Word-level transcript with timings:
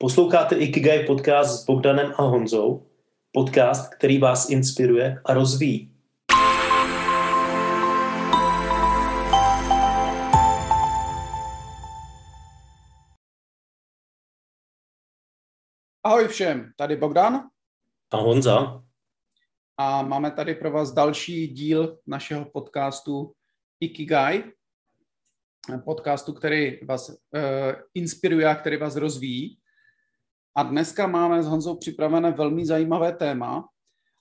Posloucháte 0.00 0.56
Ikigai 0.56 1.06
podcast 1.06 1.62
s 1.62 1.64
Bogdanem 1.64 2.12
a 2.16 2.22
Honzou, 2.22 2.86
podcast, 3.32 3.94
který 3.94 4.18
vás 4.18 4.50
inspiruje 4.50 5.22
a 5.24 5.34
rozvíjí. 5.34 5.94
Ahoj 16.04 16.28
všem, 16.28 16.72
tady 16.76 16.96
Bogdan. 16.96 17.34
A 18.10 18.16
Honza. 18.16 18.84
A 19.76 20.02
máme 20.02 20.30
tady 20.30 20.54
pro 20.54 20.70
vás 20.70 20.92
další 20.92 21.48
díl 21.48 21.98
našeho 22.06 22.44
podcastu 22.44 23.32
Ikigai, 23.80 24.44
podcastu, 25.84 26.32
který 26.32 26.86
vás 26.86 27.08
uh, 27.08 27.16
inspiruje 27.94 28.46
a 28.46 28.54
který 28.54 28.76
vás 28.76 28.96
rozvíjí. 28.96 29.58
A 30.54 30.62
dneska 30.62 31.06
máme 31.06 31.42
s 31.42 31.46
Honzou 31.46 31.76
připravené 31.76 32.30
velmi 32.30 32.66
zajímavé 32.66 33.12
téma 33.12 33.68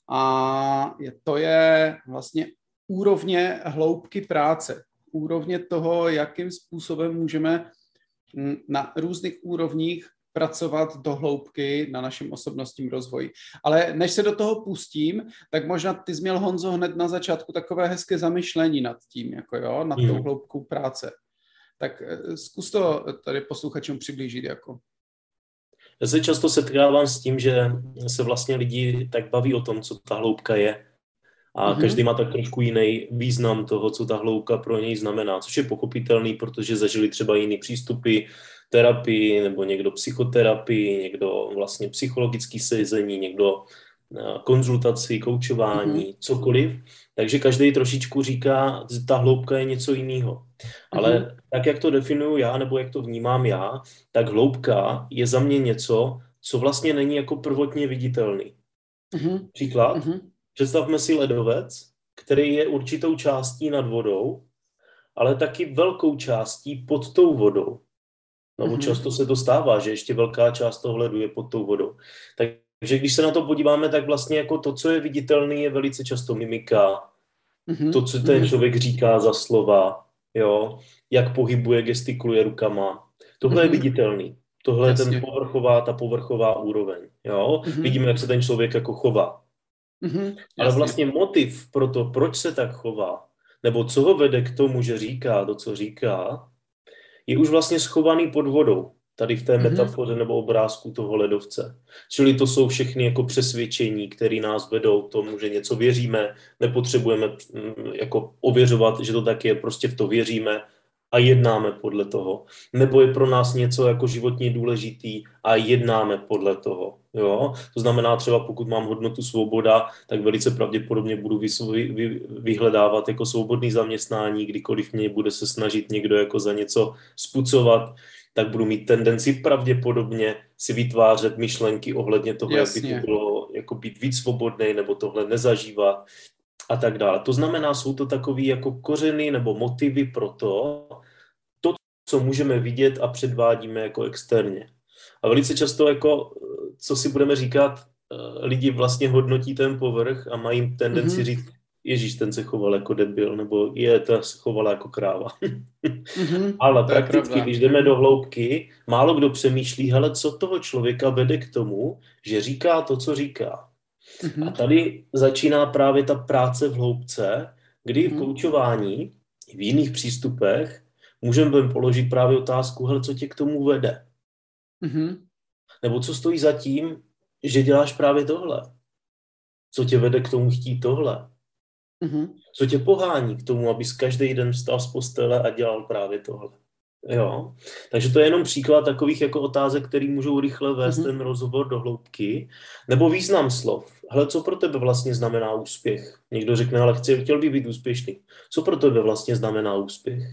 a 0.10 0.96
je, 1.00 1.14
to 1.24 1.38
je 1.38 1.98
vlastně 2.08 2.48
úrovně 2.88 3.62
hloubky 3.66 4.22
práce. 4.22 4.84
Úrovně 5.12 5.60
toho, 5.60 6.10
jakým 6.10 6.52
způsobem 6.52 7.16
můžeme 7.16 7.72
mm, 8.36 8.56
na 8.70 8.94
různých 8.96 9.38
úrovních 9.42 10.08
pracovat 10.34 10.98
do 10.98 11.16
hloubky 11.16 11.90
na 11.92 12.02
našem 12.02 12.34
osobnostním 12.34 12.90
rozvoji. 12.90 13.32
Ale 13.64 13.94
než 13.94 14.12
se 14.12 14.24
do 14.24 14.36
toho 14.36 14.62
pustím, 14.64 15.24
tak 15.52 15.68
možná 15.68 15.94
ty 15.94 16.16
jsi 16.16 16.22
měl, 16.22 16.40
Honzo, 16.40 16.72
hned 16.72 16.96
na 16.96 17.08
začátku 17.08 17.52
takové 17.52 17.88
hezké 17.88 18.18
zamyšlení 18.18 18.82
nad 18.82 18.98
tím, 19.12 19.34
jako 19.34 19.58
jo, 19.58 19.84
nad 19.84 20.00
mm. 20.00 20.08
tou 20.08 20.22
hloubkou 20.22 20.64
práce. 20.64 21.12
Tak 21.80 22.02
eh, 22.02 22.38
zkus 22.38 22.72
to 22.72 23.06
tady 23.26 23.42
posluchačům 23.42 24.00
přiblížit, 24.00 24.44
jako. 24.44 24.80
Já 26.02 26.08
se 26.08 26.22
často 26.22 26.50
setkávám 26.50 27.08
s 27.08 27.20
tím, 27.20 27.40
že 27.40 27.72
se 28.08 28.24
vlastně 28.24 28.56
lidi 28.56 29.10
tak 29.12 29.30
baví 29.30 29.54
o 29.54 29.62
tom, 29.62 29.82
co 29.82 30.00
ta 30.00 30.16
hloubka 30.16 30.56
je. 30.56 30.86
A 31.56 31.74
mm-hmm. 31.74 31.82
každý 31.82 32.04
má 32.04 32.14
tak 32.14 32.32
trošku 32.32 32.62
jiný 32.62 33.08
význam 33.12 33.66
toho, 33.66 33.90
co 33.90 34.06
ta 34.06 34.16
hloubka 34.18 34.58
pro 34.58 34.80
něj 34.80 34.96
znamená, 34.96 35.40
což 35.40 35.58
je 35.58 35.64
pochopitelný, 35.64 36.34
protože 36.34 36.78
zažili 36.78 37.10
třeba 37.10 37.36
jiný 37.36 37.58
přístupy, 37.58 38.20
terapii, 38.70 39.42
nebo 39.42 39.64
někdo 39.64 39.92
psychoterapii, 39.92 41.04
někdo 41.04 41.50
vlastně 41.56 41.90
psychologický 41.90 42.60
sezení, 42.60 43.20
někdo 43.20 43.64
eh, 44.18 44.40
konzultaci, 44.44 45.20
koučování, 45.20 46.06
mm-hmm. 46.06 46.18
cokoliv. 46.20 46.72
Takže 47.18 47.40
každý 47.40 47.72
trošičku 47.72 48.24
říká, 48.24 48.86
že 48.92 49.06
ta 49.06 49.18
hloubka 49.18 49.58
je 49.58 49.66
něco 49.66 49.94
jiného. 49.94 50.46
Ale 50.92 51.20
mm-hmm. 51.20 51.38
tak, 51.50 51.66
jak 51.66 51.80
to 51.80 51.90
definuju 51.90 52.38
já, 52.38 52.58
nebo 52.58 52.78
jak 52.78 52.92
to 52.94 53.02
vnímám 53.02 53.46
já, 53.46 53.82
tak 54.12 54.30
hloubka 54.30 55.08
je 55.10 55.28
za 55.28 55.40
mě 55.40 55.60
něco, 55.60 56.20
co 56.42 56.60
vlastně 56.60 56.94
není 56.94 57.16
jako 57.16 57.36
prvotně 57.36 57.88
viditelný. 57.88 58.54
Mm-hmm. 59.16 59.50
Příklad, 59.54 59.98
mm-hmm. 59.98 60.20
představme 60.54 61.00
si 61.00 61.14
ledovec, 61.14 61.90
který 62.16 62.54
je 62.54 62.68
určitou 62.68 63.16
částí 63.16 63.70
nad 63.70 63.88
vodou, 63.88 64.44
ale 65.16 65.36
taky 65.36 65.74
velkou 65.74 66.16
částí 66.16 66.76
pod 66.76 67.14
tou 67.14 67.38
vodou. 67.38 67.82
No, 68.60 68.68
mm-hmm. 68.68 68.80
často 68.80 69.12
se 69.12 69.26
to 69.26 69.36
stává, 69.36 69.80
že 69.80 69.90
ještě 69.90 70.14
velká 70.14 70.52
část 70.52 70.82
toho 70.82 70.98
ledu 70.98 71.18
je 71.18 71.28
pod 71.28 71.44
tou 71.44 71.66
vodou. 71.66 71.98
Takže 72.80 73.00
když 73.00 73.14
se 73.14 73.22
na 73.22 73.32
to 73.32 73.46
podíváme, 73.46 73.90
tak 73.90 74.06
vlastně 74.06 74.38
jako 74.38 74.58
to, 74.58 74.74
co 74.74 74.90
je 74.90 75.00
viditelné, 75.00 75.56
je 75.56 75.70
velice 75.70 76.04
často 76.04 76.36
mimika, 76.36 77.10
mm-hmm. 77.70 77.92
to, 77.92 78.02
co 78.02 78.20
ten 78.20 78.38
mhm. 78.38 78.48
člověk 78.48 78.76
říká 78.76 79.20
za 79.20 79.34
slova, 79.34 80.06
jo, 80.34 80.80
jak 81.12 81.36
pohybuje, 81.36 81.82
gestikuluje 81.82 82.44
rukama. 82.44 83.08
Tohle 83.40 83.58
mm-hmm. 83.58 83.66
je 83.66 83.70
mhm. 83.70 83.78
viditelný. 83.78 84.38
Tohle 84.64 84.90
Jasně. 84.90 85.06
je 85.06 85.12
ten 85.12 85.22
povrchová, 85.22 85.82
ta 85.82 85.94
povrchová 85.94 86.60
úroveň. 86.60 87.10
Jo? 87.24 87.62
Mm-hmm. 87.66 87.82
Vidíme, 87.82 88.08
jak 88.08 88.20
se 88.20 88.28
ten 88.28 88.42
člověk 88.42 88.74
jako 88.74 88.94
chová. 88.94 89.42
Mm-hmm. 90.04 90.36
Ale 90.60 90.72
vlastně 90.72 91.06
motiv 91.06 91.72
pro 91.72 91.88
to, 91.88 92.06
proč 92.06 92.36
se 92.36 92.56
tak 92.56 92.72
chová, 92.72 93.26
nebo 93.64 93.84
co 93.84 94.02
ho 94.02 94.18
vede 94.18 94.42
k 94.42 94.58
tomu, 94.58 94.82
že 94.82 94.98
říká 94.98 95.46
to, 95.46 95.56
co 95.56 95.76
říká, 95.76 96.48
je 97.28 97.38
už 97.38 97.50
vlastně 97.50 97.80
schovaný 97.80 98.32
pod 98.32 98.48
vodou, 98.48 98.92
tady 99.18 99.36
v 99.36 99.44
té 99.44 99.58
mm-hmm. 99.58 99.70
metafoře 99.70 100.16
nebo 100.16 100.38
obrázku 100.38 100.92
toho 100.92 101.16
ledovce. 101.16 101.76
Čili 102.10 102.34
to 102.34 102.48
jsou 102.48 102.68
všechny 102.68 103.06
jako 103.06 103.24
přesvědčení, 103.24 104.08
které 104.08 104.40
nás 104.42 104.72
vedou 104.72 105.02
k 105.02 105.12
tomu, 105.12 105.40
že 105.40 105.50
něco 105.50 105.76
věříme, 105.76 106.36
nepotřebujeme 106.60 107.28
mm, 107.28 107.94
jako 107.94 108.34
ověřovat, 108.42 109.00
že 109.00 109.14
to 109.14 109.22
tak 109.22 109.46
je, 109.46 109.56
prostě 109.56 109.88
v 109.88 109.96
to 109.96 110.08
věříme 110.08 110.62
a 111.12 111.18
jednáme 111.18 111.72
podle 111.72 112.06
toho. 112.06 112.46
Nebo 112.74 113.02
je 113.02 113.14
pro 113.14 113.26
nás 113.30 113.54
něco 113.54 113.88
jako 113.88 114.08
životně 114.08 114.50
důležitý 114.50 115.24
a 115.44 115.56
jednáme 115.56 116.18
podle 116.18 116.56
toho. 116.56 116.98
Jo? 117.14 117.54
To 117.74 117.80
znamená 117.80 118.16
třeba, 118.16 118.40
pokud 118.40 118.68
mám 118.68 118.86
hodnotu 118.86 119.22
svoboda, 119.22 119.88
tak 120.08 120.22
velice 120.22 120.52
pravděpodobně 120.52 121.16
budu 121.16 121.38
vy, 121.38 121.48
vy, 121.72 122.22
vyhledávat 122.30 123.08
jako 123.08 123.26
svobodný 123.26 123.72
zaměstnání, 123.72 124.46
kdykoliv 124.46 124.94
mě 124.94 125.10
bude 125.10 125.32
se 125.32 125.48
snažit 125.48 125.92
někdo 125.92 126.16
jako 126.18 126.40
za 126.40 126.54
něco 126.54 126.94
spucovat, 127.16 127.96
tak 128.38 128.50
budu 128.50 128.66
mít 128.66 128.86
tendenci 128.86 129.34
pravděpodobně 129.34 130.36
si 130.58 130.74
vytvářet 130.74 131.38
myšlenky 131.38 131.94
ohledně 131.94 132.34
toho, 132.34 132.58
Jasně. 132.58 132.90
jak 132.90 133.02
by 133.02 133.02
to 133.02 133.06
bylo 133.06 133.50
jako 133.54 133.76
být 133.76 134.02
víc 134.02 134.18
svobodný 134.22 134.74
nebo 134.74 134.96
tohle 134.96 135.28
nezažívat 135.28 136.06
a 136.70 136.78
tak 136.78 136.98
dále. 136.98 137.20
To 137.20 137.34
znamená, 137.34 137.74
jsou 137.74 137.94
to 137.94 138.06
takové 138.06 138.42
jako 138.42 138.72
kořeny 138.72 139.32
nebo 139.32 139.58
motivy 139.58 140.06
pro 140.06 140.30
to, 140.30 140.88
to, 141.62 141.76
co 142.06 142.20
můžeme 142.20 142.60
vidět 142.60 143.00
a 143.02 143.08
předvádíme 143.08 143.82
jako 143.82 144.04
externě. 144.04 144.70
A 145.24 145.28
velice 145.28 145.58
často, 145.58 145.90
jako, 145.90 146.34
co 146.78 146.96
si 146.96 147.10
budeme 147.10 147.36
říkat, 147.36 147.80
eh, 147.80 148.46
lidi 148.46 148.72
vlastně 148.72 149.10
hodnotí 149.10 149.56
ten 149.56 149.80
povrch 149.80 150.28
a 150.32 150.38
mají 150.38 150.78
tendenci 150.78 151.22
mm-hmm. 151.22 151.26
říct, 151.26 151.50
Ježíš, 151.88 152.16
ten 152.16 152.34
se 152.34 152.44
choval 152.44 152.76
jako 152.76 152.94
debil, 152.94 153.36
nebo 153.36 153.72
je, 153.76 154.00
to 154.00 154.24
se 154.24 154.38
chovala 154.38 154.72
jako 154.72 154.90
kráva. 154.90 155.28
mm-hmm, 155.84 156.56
Ale 156.60 156.84
prakticky, 156.84 157.42
když 157.42 157.60
jdeme 157.60 157.82
do 157.82 157.96
hloubky, 157.96 158.70
málo 158.88 159.16
kdo 159.16 159.30
přemýšlí, 159.30 159.92
hele, 159.92 160.12
co 160.12 160.38
toho 160.38 160.60
člověka 160.60 161.10
vede 161.10 161.38
k 161.38 161.54
tomu, 161.54 162.00
že 162.26 162.42
říká 162.42 162.82
to, 162.82 162.98
co 162.98 163.16
říká. 163.16 163.70
Mm-hmm. 164.22 164.48
A 164.48 164.52
tady 164.52 165.06
začíná 165.14 165.66
právě 165.66 166.04
ta 166.04 166.16
práce 166.16 166.70
v 166.70 166.74
hloubce, 166.74 167.54
kdy 167.84 168.08
v 168.08 168.12
mm-hmm. 168.12 168.18
koučování, 168.18 169.14
v 169.56 169.62
jiných 169.62 169.92
přístupech, 169.92 170.84
můžeme 171.22 171.70
položit 171.70 172.10
právě 172.10 172.38
otázku, 172.38 172.86
hele, 172.86 173.02
co 173.02 173.14
tě 173.14 173.28
k 173.28 173.36
tomu 173.36 173.64
vede? 173.64 174.06
Mm-hmm. 174.84 175.18
Nebo 175.84 176.00
co 176.00 176.16
stojí 176.16 176.40
za 176.40 176.52
tím, 176.52 177.04
že 177.44 177.64
děláš 177.64 177.94
právě 177.94 178.26
tohle? 178.26 178.62
Co 179.72 179.86
tě 179.86 179.98
vede 179.98 180.20
k 180.20 180.30
tomu 180.30 180.52
chtít 180.52 180.80
tohle? 180.80 181.30
Mm-hmm. 182.06 182.30
Co 182.54 182.66
tě 182.66 182.80
pohání 182.80 183.38
k 183.38 183.44
tomu, 183.44 183.70
abys 183.70 183.94
každý 183.94 184.34
den 184.34 184.52
vstal 184.52 184.80
z 184.80 184.92
postele 184.92 185.42
a 185.42 185.50
dělal 185.50 185.84
právě 185.84 186.20
tohle? 186.20 186.50
Jo, 187.10 187.56
takže 187.92 188.10
to 188.10 188.20
je 188.20 188.26
jenom 188.26 188.44
příklad 188.44 188.86
takových 188.86 189.22
jako 189.22 189.42
otázek, 189.42 189.88
které 189.88 190.08
můžou 190.08 190.40
rychle 190.40 190.74
vést 190.74 191.00
mm-hmm. 191.00 191.04
ten 191.04 191.20
rozhovor 191.20 191.68
do 191.68 191.80
hloubky. 191.80 192.50
Nebo 192.90 193.10
význam 193.10 193.52
slov. 193.52 193.92
Hele, 194.12 194.28
co 194.28 194.44
pro 194.44 194.56
tebe 194.56 194.80
vlastně 194.80 195.16
znamená 195.16 195.54
úspěch? 195.54 196.20
Někdo 196.32 196.56
řekne, 196.56 196.80
ale 196.80 196.94
chci, 196.94 197.22
chtěl 197.24 197.40
by 197.40 197.50
být 197.50 197.66
úspěšný. 197.66 198.20
Co 198.50 198.62
pro 198.62 198.78
tebe 198.78 199.02
vlastně 199.02 199.36
znamená 199.36 199.76
úspěch? 199.76 200.24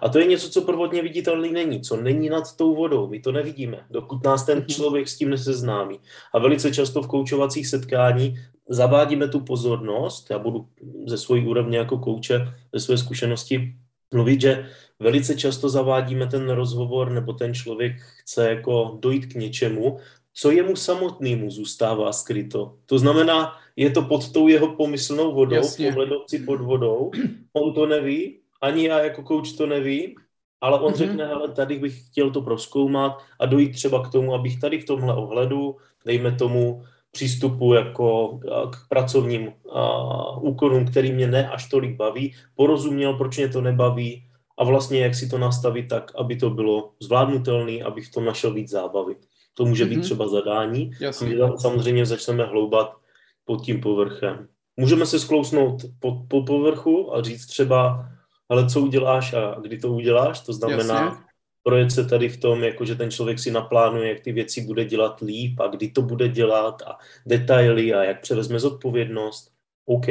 A 0.00 0.08
to 0.08 0.18
je 0.18 0.26
něco, 0.26 0.50
co 0.50 0.62
prvotně 0.62 1.02
viditelný 1.02 1.52
není, 1.52 1.80
co 1.80 1.96
není 1.96 2.28
nad 2.28 2.56
tou 2.56 2.74
vodou. 2.74 3.08
My 3.08 3.20
to 3.20 3.32
nevidíme, 3.32 3.86
dokud 3.90 4.24
nás 4.24 4.46
ten 4.46 4.58
mhm. 4.58 4.66
člověk 4.66 5.08
s 5.08 5.16
tím 5.16 5.30
neseznámí. 5.30 6.00
A 6.34 6.38
velice 6.38 6.74
často 6.74 7.02
v 7.02 7.06
koučovacích 7.06 7.66
setkání 7.66 8.38
zavádíme 8.68 9.28
tu 9.28 9.40
pozornost, 9.40 10.30
já 10.30 10.38
budu 10.38 10.68
ze 11.06 11.18
svojí 11.18 11.46
úrovně 11.46 11.78
jako 11.78 11.98
kouče, 11.98 12.40
ze 12.74 12.80
své 12.80 12.98
zkušenosti 12.98 13.74
mluvit, 14.14 14.40
že 14.40 14.66
velice 15.00 15.34
často 15.34 15.68
zavádíme 15.68 16.26
ten 16.26 16.50
rozhovor, 16.50 17.10
nebo 17.10 17.32
ten 17.32 17.54
člověk 17.54 17.92
chce 18.20 18.50
jako 18.50 18.98
dojít 19.00 19.26
k 19.26 19.34
něčemu, 19.34 19.98
co 20.34 20.50
jemu 20.50 20.76
samotnému 20.76 21.50
zůstává 21.50 22.12
skryto. 22.12 22.76
To 22.86 22.98
znamená, 22.98 23.52
je 23.76 23.90
to 23.90 24.02
pod 24.02 24.32
tou 24.32 24.48
jeho 24.48 24.76
pomyslnou 24.76 25.34
vodou, 25.34 25.56
Jasně. 25.56 25.92
v 25.92 26.44
pod 26.44 26.60
vodou, 26.60 27.10
on 27.52 27.74
to 27.74 27.86
neví, 27.86 28.38
ani 28.66 28.86
já 28.86 29.00
jako 29.00 29.22
kouč 29.22 29.52
to 29.52 29.66
nevím, 29.66 30.14
ale 30.60 30.80
on 30.80 30.92
mm-hmm. 30.92 30.96
řekne, 30.96 31.26
hele, 31.26 31.48
tady 31.48 31.78
bych 31.78 32.06
chtěl 32.06 32.30
to 32.30 32.42
proskoumat 32.42 33.22
a 33.40 33.46
dojít 33.46 33.72
třeba 33.72 34.08
k 34.08 34.12
tomu, 34.12 34.34
abych 34.34 34.60
tady 34.60 34.78
v 34.78 34.84
tomhle 34.84 35.14
ohledu, 35.14 35.76
dejme 36.06 36.32
tomu, 36.32 36.82
přístupu 37.12 37.74
jako 37.74 38.38
k 38.72 38.88
pracovním 38.88 39.48
uh, 39.48 40.48
úkonům, 40.48 40.86
který 40.86 41.12
mě 41.12 41.26
ne 41.26 41.48
až 41.48 41.68
tolik 41.68 41.96
baví, 41.96 42.34
porozuměl, 42.54 43.14
proč 43.14 43.36
mě 43.36 43.48
to 43.48 43.60
nebaví 43.60 44.24
a 44.58 44.64
vlastně 44.64 45.00
jak 45.00 45.14
si 45.14 45.28
to 45.28 45.38
nastavit 45.38 45.88
tak, 45.88 46.12
aby 46.18 46.36
to 46.36 46.50
bylo 46.50 46.92
zvládnutelné, 47.00 47.82
abych 47.84 48.08
v 48.08 48.12
tom 48.12 48.24
našel 48.24 48.52
víc 48.52 48.70
zábavy. 48.70 49.16
To 49.54 49.64
může 49.64 49.84
mm-hmm. 49.84 49.88
být 49.88 49.96
mhm. 49.96 50.04
třeba 50.04 50.28
zadání. 50.28 50.90
Jasně. 51.00 51.28
My 51.28 51.36
samozřejmě 51.56 52.06
začneme 52.06 52.44
hloubat 52.44 52.96
pod 53.44 53.64
tím 53.64 53.80
povrchem. 53.80 54.48
Můžeme 54.76 55.06
se 55.06 55.18
sklousnout 55.18 55.82
po, 56.00 56.26
po 56.28 56.42
povrchu 56.42 57.14
a 57.14 57.22
říct 57.22 57.46
třeba, 57.46 58.08
ale 58.48 58.68
co 58.68 58.80
uděláš 58.80 59.32
a 59.32 59.60
kdy 59.60 59.78
to 59.78 59.92
uděláš, 59.92 60.40
to 60.40 60.52
znamená, 60.52 61.04
Jasně. 61.04 61.24
projet 61.62 61.90
se 61.90 62.04
tady 62.04 62.28
v 62.28 62.36
tom, 62.36 62.64
jako 62.64 62.84
že 62.84 62.94
ten 62.94 63.10
člověk 63.10 63.38
si 63.38 63.50
naplánuje, 63.50 64.08
jak 64.08 64.20
ty 64.20 64.32
věci 64.32 64.60
bude 64.60 64.84
dělat 64.84 65.20
líp 65.20 65.60
a 65.60 65.66
kdy 65.66 65.90
to 65.90 66.02
bude 66.02 66.28
dělat 66.28 66.82
a 66.82 66.98
detaily 67.26 67.94
a 67.94 68.04
jak 68.04 68.20
převezme 68.20 68.58
zodpovědnost. 68.58 69.52
OK. 69.86 70.08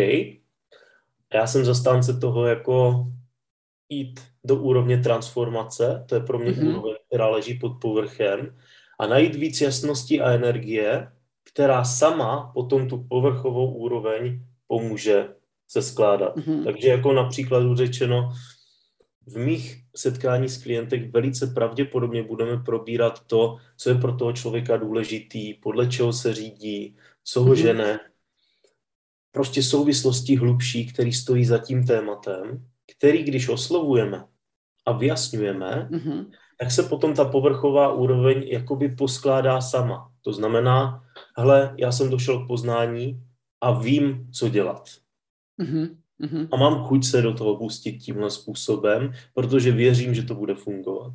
Já 1.34 1.48
jsem 1.48 1.66
zastánce 1.66 2.20
toho 2.20 2.46
jako 2.46 3.06
jít 3.90 4.20
do 4.44 4.56
úrovně 4.56 4.98
transformace, 4.98 6.06
to 6.10 6.16
je 6.16 6.22
pro 6.22 6.40
mě 6.40 6.52
mm-hmm. 6.52 6.70
úroveň, 6.70 6.96
která 7.08 7.28
leží 7.28 7.54
pod 7.54 7.70
povrchem, 7.82 8.58
a 9.00 9.08
najít 9.08 9.36
víc 9.36 9.62
jasnosti 9.62 10.22
a 10.22 10.32
energie, 10.32 11.12
která 11.44 11.84
sama 11.84 12.52
potom 12.54 12.88
tu 12.90 13.04
povrchovou 13.04 13.74
úroveň 13.74 14.46
pomůže 14.68 15.35
se 15.68 15.82
skládat. 15.82 16.38
Mm-hmm. 16.38 16.64
Takže 16.64 16.88
jako 16.88 17.14
například 17.14 17.78
řečeno, 17.78 18.34
v 19.28 19.38
mých 19.38 19.84
setkání 19.96 20.50
s 20.50 20.64
klientek 20.64 21.14
velice 21.14 21.48
pravděpodobně 21.48 22.24
budeme 22.24 22.58
probírat 22.58 23.20
to, 23.28 23.58
co 23.78 23.90
je 23.90 23.96
pro 23.96 24.16
toho 24.16 24.34
člověka 24.34 24.78
důležitý, 24.78 25.54
podle 25.54 25.88
čeho 25.88 26.14
se 26.14 26.34
řídí, 26.34 26.98
co 27.24 27.44
ho 27.44 27.50
mm-hmm. 27.50 27.62
žene. 27.62 28.00
Prostě 29.32 29.64
souvislosti 29.64 30.36
hlubší, 30.36 30.94
který 30.94 31.14
stojí 31.14 31.46
za 31.46 31.58
tím 31.58 31.86
tématem, 31.86 32.66
který 32.98 33.24
když 33.24 33.50
oslovujeme 33.50 34.26
a 34.86 34.92
vyjasňujeme, 34.92 35.90
mm-hmm. 35.92 36.26
tak 36.60 36.72
se 36.72 36.84
potom 36.84 37.14
ta 37.14 37.26
povrchová 37.26 37.94
úroveň 37.94 38.44
jakoby 38.48 38.90
poskládá 38.90 39.62
sama. 39.62 40.12
To 40.22 40.34
znamená, 40.34 41.04
hele, 41.38 41.76
já 41.78 41.92
jsem 41.92 42.10
došel 42.10 42.44
k 42.44 42.48
poznání 42.48 43.22
a 43.62 43.80
vím, 43.80 44.28
co 44.32 44.50
dělat. 44.50 44.90
Mm-hmm. 45.62 45.96
Mm-hmm. 46.22 46.48
A 46.52 46.58
mám 46.58 46.84
chuť 46.84 47.06
se 47.06 47.22
do 47.22 47.34
toho 47.34 47.58
pustit 47.58 47.98
tímhle 47.98 48.30
způsobem, 48.30 49.12
protože 49.34 49.72
věřím, 49.72 50.14
že 50.14 50.24
to 50.24 50.36
bude 50.36 50.56
fungovat. 50.56 51.14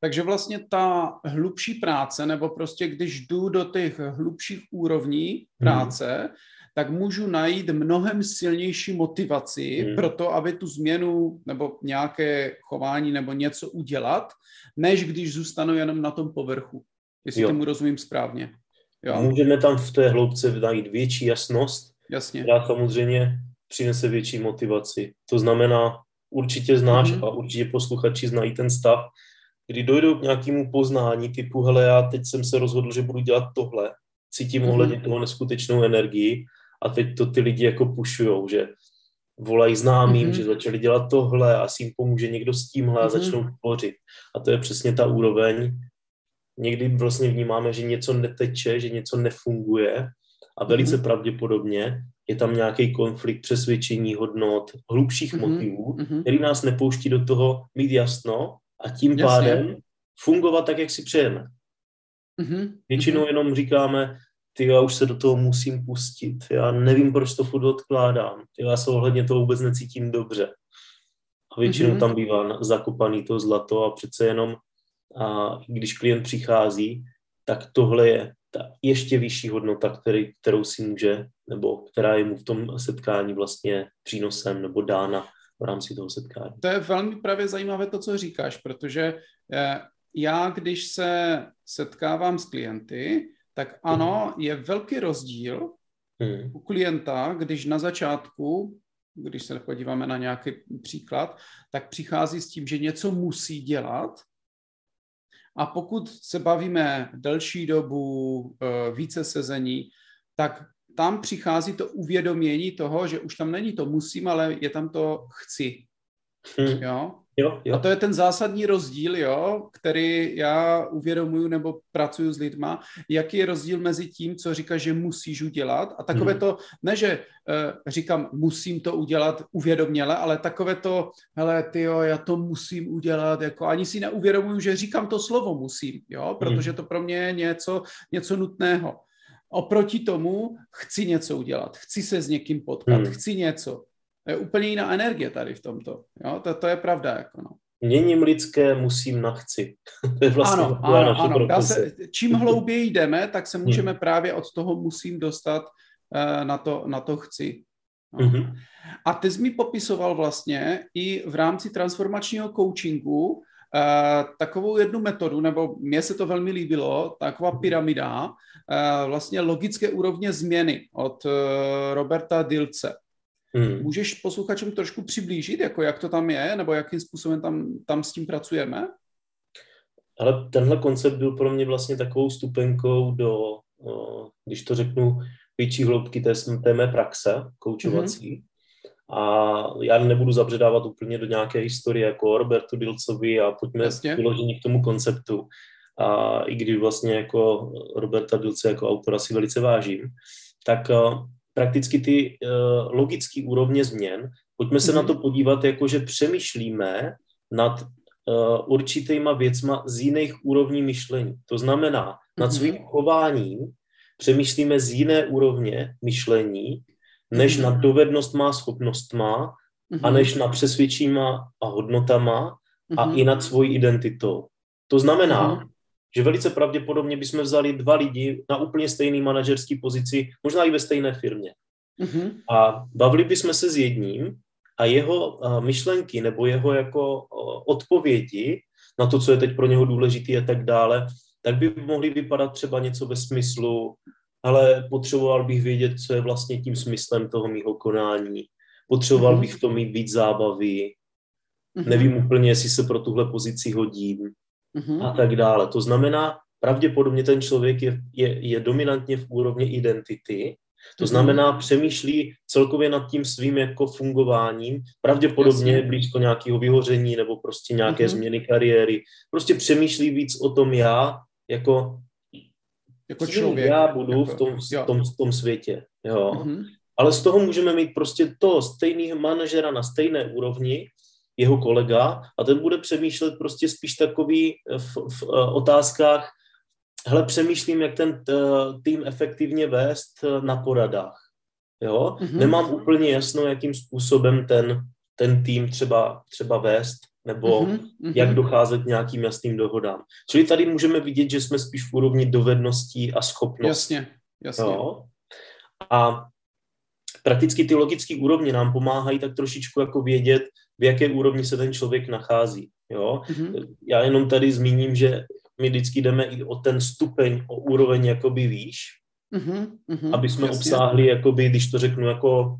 Takže 0.00 0.22
vlastně 0.22 0.58
ta 0.68 1.18
hlubší 1.24 1.74
práce, 1.74 2.26
nebo 2.26 2.48
prostě 2.48 2.88
když 2.88 3.26
jdu 3.26 3.48
do 3.48 3.64
těch 3.64 3.98
hlubších 3.98 4.60
úrovní 4.70 5.32
mhm. 5.34 5.44
práce, 5.58 6.18
mm. 6.22 6.34
tak 6.74 6.90
můžu 6.90 7.26
najít 7.26 7.70
mnohem 7.70 8.22
silnější 8.22 8.92
motivaci 8.92 9.86
mm. 9.88 9.96
pro 9.96 10.10
to, 10.10 10.34
aby 10.34 10.52
tu 10.52 10.66
změnu 10.66 11.40
nebo 11.46 11.78
nějaké 11.82 12.56
chování 12.62 13.12
nebo 13.12 13.32
něco 13.32 13.70
udělat, 13.70 14.32
než 14.76 15.04
když 15.04 15.34
zůstanu 15.34 15.74
jenom 15.74 16.02
na 16.02 16.10
tom 16.10 16.32
povrchu. 16.32 16.84
Jestli 17.24 17.42
jo. 17.42 17.48
tomu 17.48 17.64
rozumím 17.64 17.98
správně. 17.98 18.50
Jo. 19.02 19.22
Můžeme 19.22 19.56
tam 19.56 19.76
v 19.78 19.92
té 19.92 20.08
hloubce 20.08 20.60
najít 20.60 20.86
větší 20.86 21.26
jasnost, 21.26 21.94
Jasně. 22.10 22.42
která 22.42 22.66
samozřejmě 22.66 23.38
přinese 23.72 24.08
větší 24.08 24.38
motivaci. 24.38 25.12
To 25.30 25.38
znamená, 25.38 25.96
určitě 26.30 26.78
znáš 26.78 27.12
mm-hmm. 27.12 27.26
a 27.26 27.30
určitě 27.30 27.64
posluchači 27.64 28.28
znají 28.28 28.54
ten 28.54 28.70
stav, 28.70 29.08
kdy 29.66 29.82
dojdou 29.82 30.14
k 30.14 30.22
nějakému 30.22 30.70
poznání 30.70 31.28
typu, 31.28 31.62
hele, 31.62 31.84
já 31.84 32.02
teď 32.02 32.22
jsem 32.24 32.44
se 32.44 32.58
rozhodl, 32.58 32.92
že 32.92 33.02
budu 33.02 33.20
dělat 33.20 33.44
tohle, 33.54 33.90
cítím 34.30 34.62
mm-hmm. 34.62 34.70
ohledně 34.70 35.00
toho 35.00 35.18
neskutečnou 35.18 35.82
energii 35.82 36.44
a 36.82 36.88
teď 36.88 37.16
to 37.16 37.26
ty 37.26 37.40
lidi 37.40 37.64
jako 37.64 37.86
pušujou, 37.86 38.48
že 38.48 38.68
volají 39.40 39.76
známým, 39.76 40.28
mm-hmm. 40.28 40.36
že 40.36 40.44
začali 40.44 40.78
dělat 40.78 41.08
tohle 41.10 41.56
a 41.56 41.68
si 41.68 41.82
jim 41.82 41.92
pomůže 41.96 42.30
někdo 42.30 42.52
s 42.52 42.68
tímhle 42.68 42.94
mm-hmm. 42.94 43.04
a 43.04 43.08
mhm. 43.08 43.10
začnou 43.10 43.44
tvořit. 43.60 43.94
A 44.36 44.40
to 44.40 44.50
je 44.50 44.58
přesně 44.58 44.92
ta 44.92 45.06
úroveň. 45.06 45.72
Někdy 46.58 46.88
vlastně 46.88 47.28
vnímáme, 47.28 47.72
že 47.72 47.82
něco 47.82 48.12
neteče, 48.12 48.80
že 48.80 48.88
něco 48.88 49.16
nefunguje 49.16 50.08
a 50.58 50.64
velice 50.64 50.96
mm-hmm. 50.96 51.02
pravděpodobně 51.02 52.04
je 52.32 52.36
tam 52.36 52.54
nějaký 52.54 52.92
konflikt 52.92 53.42
přesvědčení 53.42 54.14
hodnot, 54.14 54.70
hlubších 54.90 55.34
mm-hmm. 55.34 55.48
motivů, 55.48 55.96
mm-hmm. 55.96 56.20
který 56.20 56.38
nás 56.38 56.62
nepouští 56.62 57.08
do 57.08 57.24
toho 57.24 57.64
mít 57.74 57.90
jasno 57.90 58.56
a 58.84 58.90
tím 58.90 59.12
Jasně. 59.12 59.24
pádem 59.24 59.76
fungovat 60.20 60.66
tak, 60.66 60.78
jak 60.78 60.90
si 60.90 61.02
přejeme. 61.02 61.46
Mm-hmm. 62.40 62.72
Většinou 62.88 63.26
jenom 63.26 63.54
říkáme, 63.54 64.16
ty 64.52 64.66
já 64.66 64.80
už 64.80 64.94
se 64.94 65.06
do 65.06 65.16
toho 65.16 65.36
musím 65.36 65.86
pustit, 65.86 66.38
já 66.50 66.72
nevím, 66.72 67.12
proč 67.12 67.34
to 67.34 67.44
furt 67.44 67.64
odkládám, 67.64 68.42
ty 68.56 68.64
já 68.64 68.76
se 68.76 68.90
ohledně 68.90 69.24
toho 69.24 69.40
vůbec 69.40 69.60
necítím 69.60 70.10
dobře. 70.10 70.48
A 71.56 71.60
většinou 71.60 71.94
mm-hmm. 71.94 72.00
tam 72.00 72.14
bývá 72.14 72.62
zakopaný 72.62 73.24
to 73.24 73.40
zlato 73.40 73.84
a 73.84 73.90
přece 73.90 74.26
jenom, 74.26 74.56
a 75.16 75.58
když 75.68 75.98
klient 75.98 76.22
přichází, 76.22 77.04
tak 77.44 77.66
tohle 77.72 78.08
je 78.08 78.32
ta 78.54 78.72
ještě 78.82 79.18
vyšší 79.18 79.48
hodnota, 79.48 79.96
který, 79.96 80.34
kterou 80.40 80.64
si 80.64 80.82
může, 80.82 81.26
nebo 81.48 81.76
která 81.76 82.14
je 82.14 82.24
mu 82.24 82.36
v 82.36 82.44
tom 82.44 82.78
setkání 82.78 83.34
vlastně 83.34 83.86
přínosem 84.02 84.62
nebo 84.62 84.82
dána 84.82 85.26
v 85.60 85.64
rámci 85.64 85.94
toho 85.94 86.10
setkání. 86.10 86.54
To 86.60 86.68
je 86.68 86.78
velmi 86.78 87.16
právě 87.16 87.48
zajímavé 87.48 87.86
to, 87.86 87.98
co 87.98 88.18
říkáš, 88.18 88.56
protože 88.56 89.18
eh, 89.52 89.80
já, 90.14 90.50
když 90.50 90.88
se 90.88 91.46
setkávám 91.66 92.38
s 92.38 92.44
klienty, 92.44 93.28
tak 93.54 93.78
ano, 93.84 94.34
je 94.38 94.56
velký 94.56 95.00
rozdíl 95.00 95.70
hmm. 96.20 96.50
u 96.54 96.60
klienta, 96.60 97.34
když 97.38 97.64
na 97.64 97.78
začátku, 97.78 98.78
když 99.14 99.42
se 99.42 99.60
podíváme 99.60 100.06
na 100.06 100.16
nějaký 100.16 100.52
příklad, 100.82 101.38
tak 101.70 101.88
přichází 101.88 102.40
s 102.40 102.48
tím, 102.48 102.66
že 102.66 102.78
něco 102.78 103.10
musí 103.10 103.62
dělat 103.62 104.20
a 105.56 105.66
pokud 105.66 106.08
se 106.08 106.38
bavíme 106.38 107.10
delší 107.14 107.66
dobu, 107.66 108.56
eh, 108.60 108.92
více 108.92 109.24
sezení, 109.24 109.88
tak 110.36 110.64
tam 110.96 111.20
přichází 111.20 111.72
to 111.72 111.88
uvědomění 111.88 112.72
toho, 112.72 113.06
že 113.06 113.20
už 113.20 113.36
tam 113.36 113.50
není 113.50 113.72
to 113.72 113.86
musím, 113.86 114.28
ale 114.28 114.56
je 114.60 114.70
tam 114.70 114.88
to 114.88 115.26
chci. 115.32 115.86
Hmm. 116.58 116.82
Jo? 116.82 117.21
Jo, 117.36 117.60
jo. 117.64 117.74
A 117.74 117.78
to 117.78 117.88
je 117.88 117.96
ten 117.96 118.14
zásadní 118.14 118.66
rozdíl, 118.66 119.16
jo, 119.16 119.68
který 119.72 120.36
já 120.36 120.86
uvědomuju 120.86 121.48
nebo 121.48 121.80
pracuji 121.92 122.32
s 122.32 122.38
lidma, 122.38 122.80
jaký 123.08 123.36
je 123.36 123.46
rozdíl 123.46 123.78
mezi 123.78 124.08
tím, 124.08 124.36
co 124.36 124.54
říká, 124.54 124.76
že 124.76 124.92
musíš 124.92 125.42
udělat 125.42 125.94
a 125.98 126.02
takové 126.02 126.32
hmm. 126.32 126.40
to, 126.40 126.58
ne, 126.82 126.96
že 126.96 127.18
uh, 127.18 127.80
říkám, 127.86 128.28
musím 128.32 128.80
to 128.80 128.96
udělat 128.96 129.44
uvědoměle, 129.52 130.16
ale 130.16 130.38
takové 130.38 130.74
to, 130.74 131.10
hele, 131.36 131.62
ty 131.62 131.80
jo, 131.80 132.00
já 132.00 132.18
to 132.18 132.36
musím 132.36 132.94
udělat, 132.94 133.40
jako 133.40 133.66
ani 133.66 133.86
si 133.86 134.00
neuvědomuju, 134.00 134.60
že 134.60 134.76
říkám 134.76 135.06
to 135.06 135.18
slovo 135.18 135.54
musím, 135.54 136.00
jo, 136.08 136.26
hmm. 136.26 136.36
protože 136.36 136.70
hmm. 136.70 136.76
to 136.76 136.82
pro 136.82 137.02
mě 137.02 137.16
je 137.16 137.32
něco, 137.32 137.82
něco 138.12 138.36
nutného. 138.36 139.00
Oproti 139.48 139.98
tomu 139.98 140.56
chci 140.72 141.06
něco 141.06 141.36
udělat, 141.36 141.76
chci 141.76 142.02
se 142.02 142.22
s 142.22 142.28
někým 142.28 142.60
potkat, 142.60 142.96
hmm. 142.96 143.12
chci 143.12 143.34
něco. 143.34 143.84
To 144.26 144.30
je 144.30 144.36
úplně 144.36 144.68
jiná 144.68 144.92
energie 144.94 145.30
tady 145.30 145.54
v 145.54 145.62
tomto. 145.62 146.04
Jo? 146.24 146.40
To, 146.44 146.54
to 146.54 146.66
je 146.66 146.76
pravda. 146.76 147.10
Jako 147.10 147.42
no. 147.42 147.50
Měním 147.80 148.22
lidské, 148.22 148.74
musím 148.74 149.22
na 149.22 149.34
chci. 149.34 149.76
to 150.18 150.24
je 150.24 150.30
vlastně 150.30 150.64
ano, 150.64 150.80
ano, 150.82 151.20
ano. 151.20 151.46
Dá 151.46 151.62
se, 151.62 151.92
čím 152.10 152.34
hlouběji 152.34 152.90
jdeme, 152.90 153.28
tak 153.28 153.46
se 153.46 153.58
můžeme 153.58 153.90
hmm. 153.90 154.00
právě 154.00 154.32
od 154.32 154.52
toho 154.54 154.76
musím 154.76 155.20
dostat 155.20 155.62
uh, 155.62 156.44
na, 156.44 156.58
to, 156.58 156.84
na 156.86 157.00
to 157.00 157.16
chci. 157.16 157.62
No. 158.12 158.26
Mm-hmm. 158.26 158.54
A 159.06 159.14
ty 159.14 159.30
jsi 159.30 159.42
mi 159.42 159.50
popisoval 159.50 160.14
vlastně 160.14 160.84
i 160.94 161.22
v 161.26 161.34
rámci 161.34 161.70
transformačního 161.70 162.52
coachingu 162.52 163.28
uh, 163.28 163.42
takovou 164.38 164.78
jednu 164.78 165.00
metodu, 165.00 165.40
nebo 165.40 165.76
mně 165.80 166.02
se 166.02 166.14
to 166.14 166.26
velmi 166.26 166.50
líbilo, 166.50 167.16
taková 167.20 167.52
pyramida, 167.52 168.24
uh, 168.24 168.34
vlastně 169.06 169.40
logické 169.40 169.90
úrovně 169.90 170.32
změny 170.32 170.88
od 170.92 171.24
uh, 171.24 171.32
Roberta 171.94 172.42
Dilce. 172.42 172.94
Hmm. 173.56 173.82
Můžeš 173.82 174.14
posluchačům 174.14 174.72
trošku 174.72 175.02
přiblížit, 175.02 175.60
jako 175.60 175.82
jak 175.82 175.98
to 175.98 176.08
tam 176.08 176.30
je, 176.30 176.56
nebo 176.56 176.72
jakým 176.72 177.00
způsobem 177.00 177.40
tam, 177.40 177.78
tam 177.86 178.04
s 178.04 178.12
tím 178.12 178.26
pracujeme? 178.26 178.88
Ale 180.20 180.48
tenhle 180.52 180.76
koncept 180.76 181.16
byl 181.16 181.36
pro 181.36 181.50
mě 181.50 181.66
vlastně 181.66 181.96
takovou 181.96 182.30
stupenkou 182.30 183.10
do, 183.10 183.58
když 184.44 184.62
to 184.64 184.74
řeknu, 184.74 185.18
větší 185.58 185.84
hloubky 185.84 186.20
té, 186.20 186.32
té 186.64 186.74
mé 186.74 186.86
praxe 186.86 187.44
koučovací. 187.58 188.30
Hmm. 188.30 188.44
A 189.20 189.64
já 189.82 189.98
nebudu 189.98 190.32
zabředávat 190.32 190.86
úplně 190.86 191.18
do 191.18 191.26
nějaké 191.26 191.58
historie 191.58 192.06
jako 192.06 192.38
Robertu 192.38 192.76
Dilcovi 192.76 193.40
a 193.40 193.52
pojďme 193.52 193.84
Jasně. 193.84 194.16
vyložení 194.16 194.58
k 194.58 194.62
tomu 194.62 194.82
konceptu. 194.82 195.48
A 195.98 196.40
i 196.42 196.54
když 196.54 196.76
vlastně 196.76 197.14
jako 197.14 197.72
Roberta 197.96 198.36
Dilce 198.36 198.68
jako 198.68 198.90
autora 198.90 199.18
si 199.18 199.34
velice 199.34 199.60
vážím, 199.60 200.00
tak 200.66 200.90
prakticky 201.54 201.98
ty 201.98 202.38
uh, 202.42 202.94
logické 202.94 203.42
úrovně 203.46 203.84
změn. 203.84 204.30
Pojďme 204.56 204.80
se 204.80 204.92
mm-hmm. 204.92 204.94
na 204.94 205.02
to 205.02 205.14
podívat, 205.14 205.64
jako 205.64 205.88
že 205.88 206.00
přemýšlíme 206.00 207.12
nad 207.50 207.82
uh, 207.82 208.58
určitýma 208.66 209.32
věcma 209.32 209.82
z 209.86 210.00
jiných 210.00 210.44
úrovní 210.44 210.82
myšlení. 210.82 211.34
To 211.46 211.58
znamená, 211.58 212.12
mm-hmm. 212.12 212.40
nad 212.40 212.52
svým 212.52 212.78
chováním 212.78 213.58
přemýšlíme 214.16 214.80
z 214.80 214.90
jiné 214.90 215.26
úrovně 215.26 215.94
myšlení, 216.04 216.82
než 217.30 217.58
mm-hmm. 217.58 217.62
nad 217.62 217.74
dovednostma, 217.74 218.52
schopnostma 218.52 219.54
mm-hmm. 219.92 220.00
a 220.02 220.10
než 220.10 220.34
nad 220.34 220.48
přesvědčíma 220.48 221.48
a 221.62 221.66
hodnotama 221.66 222.50
mm-hmm. 222.90 223.12
a 223.12 223.14
i 223.14 223.24
nad 223.24 223.42
svojí 223.42 223.74
identitou. 223.74 224.46
To 224.88 224.98
znamená, 224.98 225.56
mm-hmm 225.56 225.71
že 226.16 226.22
velice 226.22 226.50
pravděpodobně 226.50 227.16
bychom 227.16 227.40
vzali 227.40 227.72
dva 227.72 227.94
lidi 227.94 228.44
na 228.50 228.56
úplně 228.56 228.88
stejný 228.88 229.22
manažerský 229.22 229.76
pozici, 229.76 230.28
možná 230.42 230.64
i 230.64 230.70
ve 230.70 230.78
stejné 230.78 231.14
firmě. 231.14 231.54
Mm-hmm. 232.00 232.30
A 232.50 232.86
bavili 232.94 233.24
bychom 233.24 233.54
se 233.54 233.70
s 233.70 233.76
jedním 233.76 234.36
a 234.78 234.84
jeho 234.84 235.40
myšlenky 235.60 236.20
nebo 236.20 236.46
jeho 236.46 236.72
jako 236.74 237.26
odpovědi 237.66 238.62
na 238.98 239.06
to, 239.06 239.20
co 239.20 239.32
je 239.32 239.38
teď 239.38 239.56
pro 239.56 239.66
něho 239.66 239.84
důležitý 239.84 240.36
a 240.36 240.44
tak 240.44 240.64
dále, 240.64 241.06
tak 241.42 241.58
by 241.58 241.74
mohly 241.86 242.10
vypadat 242.10 242.52
třeba 242.52 242.78
něco 242.78 243.06
ve 243.06 243.16
smyslu, 243.16 243.94
ale 244.42 244.88
potřeboval 244.90 245.44
bych 245.44 245.62
vědět, 245.62 246.00
co 246.06 246.14
je 246.14 246.20
vlastně 246.20 246.60
tím 246.60 246.76
smyslem 246.76 247.28
toho 247.28 247.48
mýho 247.48 247.74
konání. 247.74 248.44
Potřeboval 248.88 249.36
mm-hmm. 249.36 249.40
bych 249.40 249.54
v 249.54 249.60
tom 249.60 249.74
mít 249.74 249.92
víc 249.92 250.12
zábavy, 250.12 250.94
mm-hmm. 251.78 251.88
nevím 251.88 252.16
úplně, 252.16 252.48
jestli 252.48 252.68
se 252.68 252.82
pro 252.82 252.98
tuhle 252.98 253.30
pozici 253.30 253.70
hodím 253.70 254.30
mm-hmm. 254.76 255.06
a 255.06 255.12
tak 255.12 255.36
dále. 255.36 255.66
To 255.66 255.80
znamená, 255.80 256.38
pravděpodobně 256.60 257.24
ten 257.24 257.42
člověk 257.42 257.82
je, 257.82 258.00
je, 258.12 258.48
je 258.48 258.60
dominantně 258.60 259.16
v 259.16 259.26
úrovni 259.30 259.64
identity, 259.64 260.56
to 260.98 261.04
mhm. 261.04 261.08
znamená, 261.08 261.52
přemýšlí 261.52 262.34
celkově 262.46 262.88
nad 262.90 263.10
tím 263.10 263.24
svým 263.24 263.58
jako 263.58 263.86
fungováním, 263.86 264.82
pravděpodobně 265.00 265.72
Jasně. 265.72 265.88
blízko 265.88 266.18
nějakého 266.18 266.58
vyhoření 266.58 267.16
nebo 267.16 267.36
prostě 267.36 267.74
nějaké 267.74 268.04
mm-hmm. 268.04 268.08
změny 268.08 268.40
kariéry. 268.40 269.02
Prostě 269.30 269.54
přemýšlí 269.54 270.10
víc 270.10 270.40
o 270.40 270.50
tom 270.50 270.72
já, 270.72 271.18
jako, 271.50 272.00
jako 273.10 273.26
člověk. 273.26 273.66
já 273.66 273.94
budu 273.94 274.12
jako, 274.12 274.24
v, 274.24 274.36
tom, 274.36 274.56
v, 274.56 274.86
tom, 274.86 275.02
v 275.04 275.16
tom 275.16 275.32
světě. 275.32 275.84
Jo. 276.04 276.32
Mm-hmm. 276.34 276.64
Ale 276.98 277.12
z 277.12 277.22
toho 277.22 277.38
můžeme 277.38 277.72
mít 277.72 277.94
prostě 277.94 278.34
to 278.38 278.62
stejného 278.62 279.18
manažera 279.18 279.70
na 279.70 279.82
stejné 279.82 280.32
úrovni, 280.32 280.88
jeho 281.36 281.58
kolega, 281.58 282.22
a 282.38 282.44
ten 282.44 282.58
bude 282.58 282.78
přemýšlet 282.78 283.34
prostě 283.38 283.68
spíš 283.68 283.94
takový 283.94 284.54
v, 284.78 284.96
v, 284.96 285.22
v 285.22 285.22
otázkách, 285.52 286.30
hele, 287.06 287.22
přemýšlím, 287.22 287.82
jak 287.82 287.94
ten 287.94 288.24
tým 288.84 289.02
efektivně 289.06 289.66
vést 289.66 290.24
eh, 290.24 290.40
na 290.40 290.56
poradách. 290.56 291.18
Jo? 291.82 292.16
Mm-hmm. 292.20 292.38
Nemám 292.38 292.74
úplně 292.74 293.10
jasno, 293.10 293.42
jakým 293.42 293.74
způsobem 293.74 294.46
ten, 294.46 294.80
ten 295.16 295.42
tým 295.42 295.70
třeba, 295.70 296.22
třeba 296.30 296.58
vést, 296.58 296.98
nebo 297.24 297.66
mm-hmm. 297.66 298.12
jak 298.14 298.34
docházet 298.34 298.82
k 298.82 298.86
nějakým 298.86 299.24
jasným 299.24 299.56
dohodám. 299.56 300.02
Čili 300.30 300.44
tady 300.44 300.66
můžeme 300.66 301.00
vidět, 301.00 301.30
že 301.30 301.40
jsme 301.40 301.58
spíš 301.58 301.90
v 301.90 301.94
úrovni 301.94 302.26
dovedností 302.26 303.12
a 303.12 303.22
schopností. 303.22 303.94
Jasně, 303.94 304.10
jasně. 304.44 304.64
Jo? 304.64 305.02
A 305.90 306.24
prakticky 307.22 307.64
ty 307.64 307.74
logické 307.74 308.16
úrovně 308.16 308.52
nám 308.52 308.72
pomáhají 308.72 309.18
tak 309.18 309.34
trošičku 309.34 309.80
jako 309.80 310.02
vědět, 310.02 310.42
v 310.82 310.84
jaké 310.84 311.08
úrovni 311.08 311.44
se 311.44 311.56
ten 311.56 311.72
člověk 311.72 312.08
nachází. 312.08 312.70
Jo? 312.90 313.22
Mm-hmm. 313.26 313.76
Já 313.88 314.02
jenom 314.02 314.28
tady 314.28 314.52
zmíním, 314.52 314.94
že 314.94 315.24
my 315.60 315.68
vždycky 315.70 316.02
jdeme 316.02 316.24
i 316.24 316.42
o 316.44 316.56
ten 316.56 316.80
stupeň, 316.80 317.44
o 317.46 317.56
úroveň 317.56 318.04
jakoby 318.04 318.46
výš, 318.46 318.78
mm-hmm, 319.34 319.66
mm-hmm, 319.90 320.14
aby 320.14 320.28
jsme 320.28 320.46
jasně. 320.46 320.58
obsáhli, 320.58 321.06
jakoby, 321.06 321.48
když 321.48 321.70
to 321.70 321.78
řeknu, 321.78 322.08
jako 322.08 322.58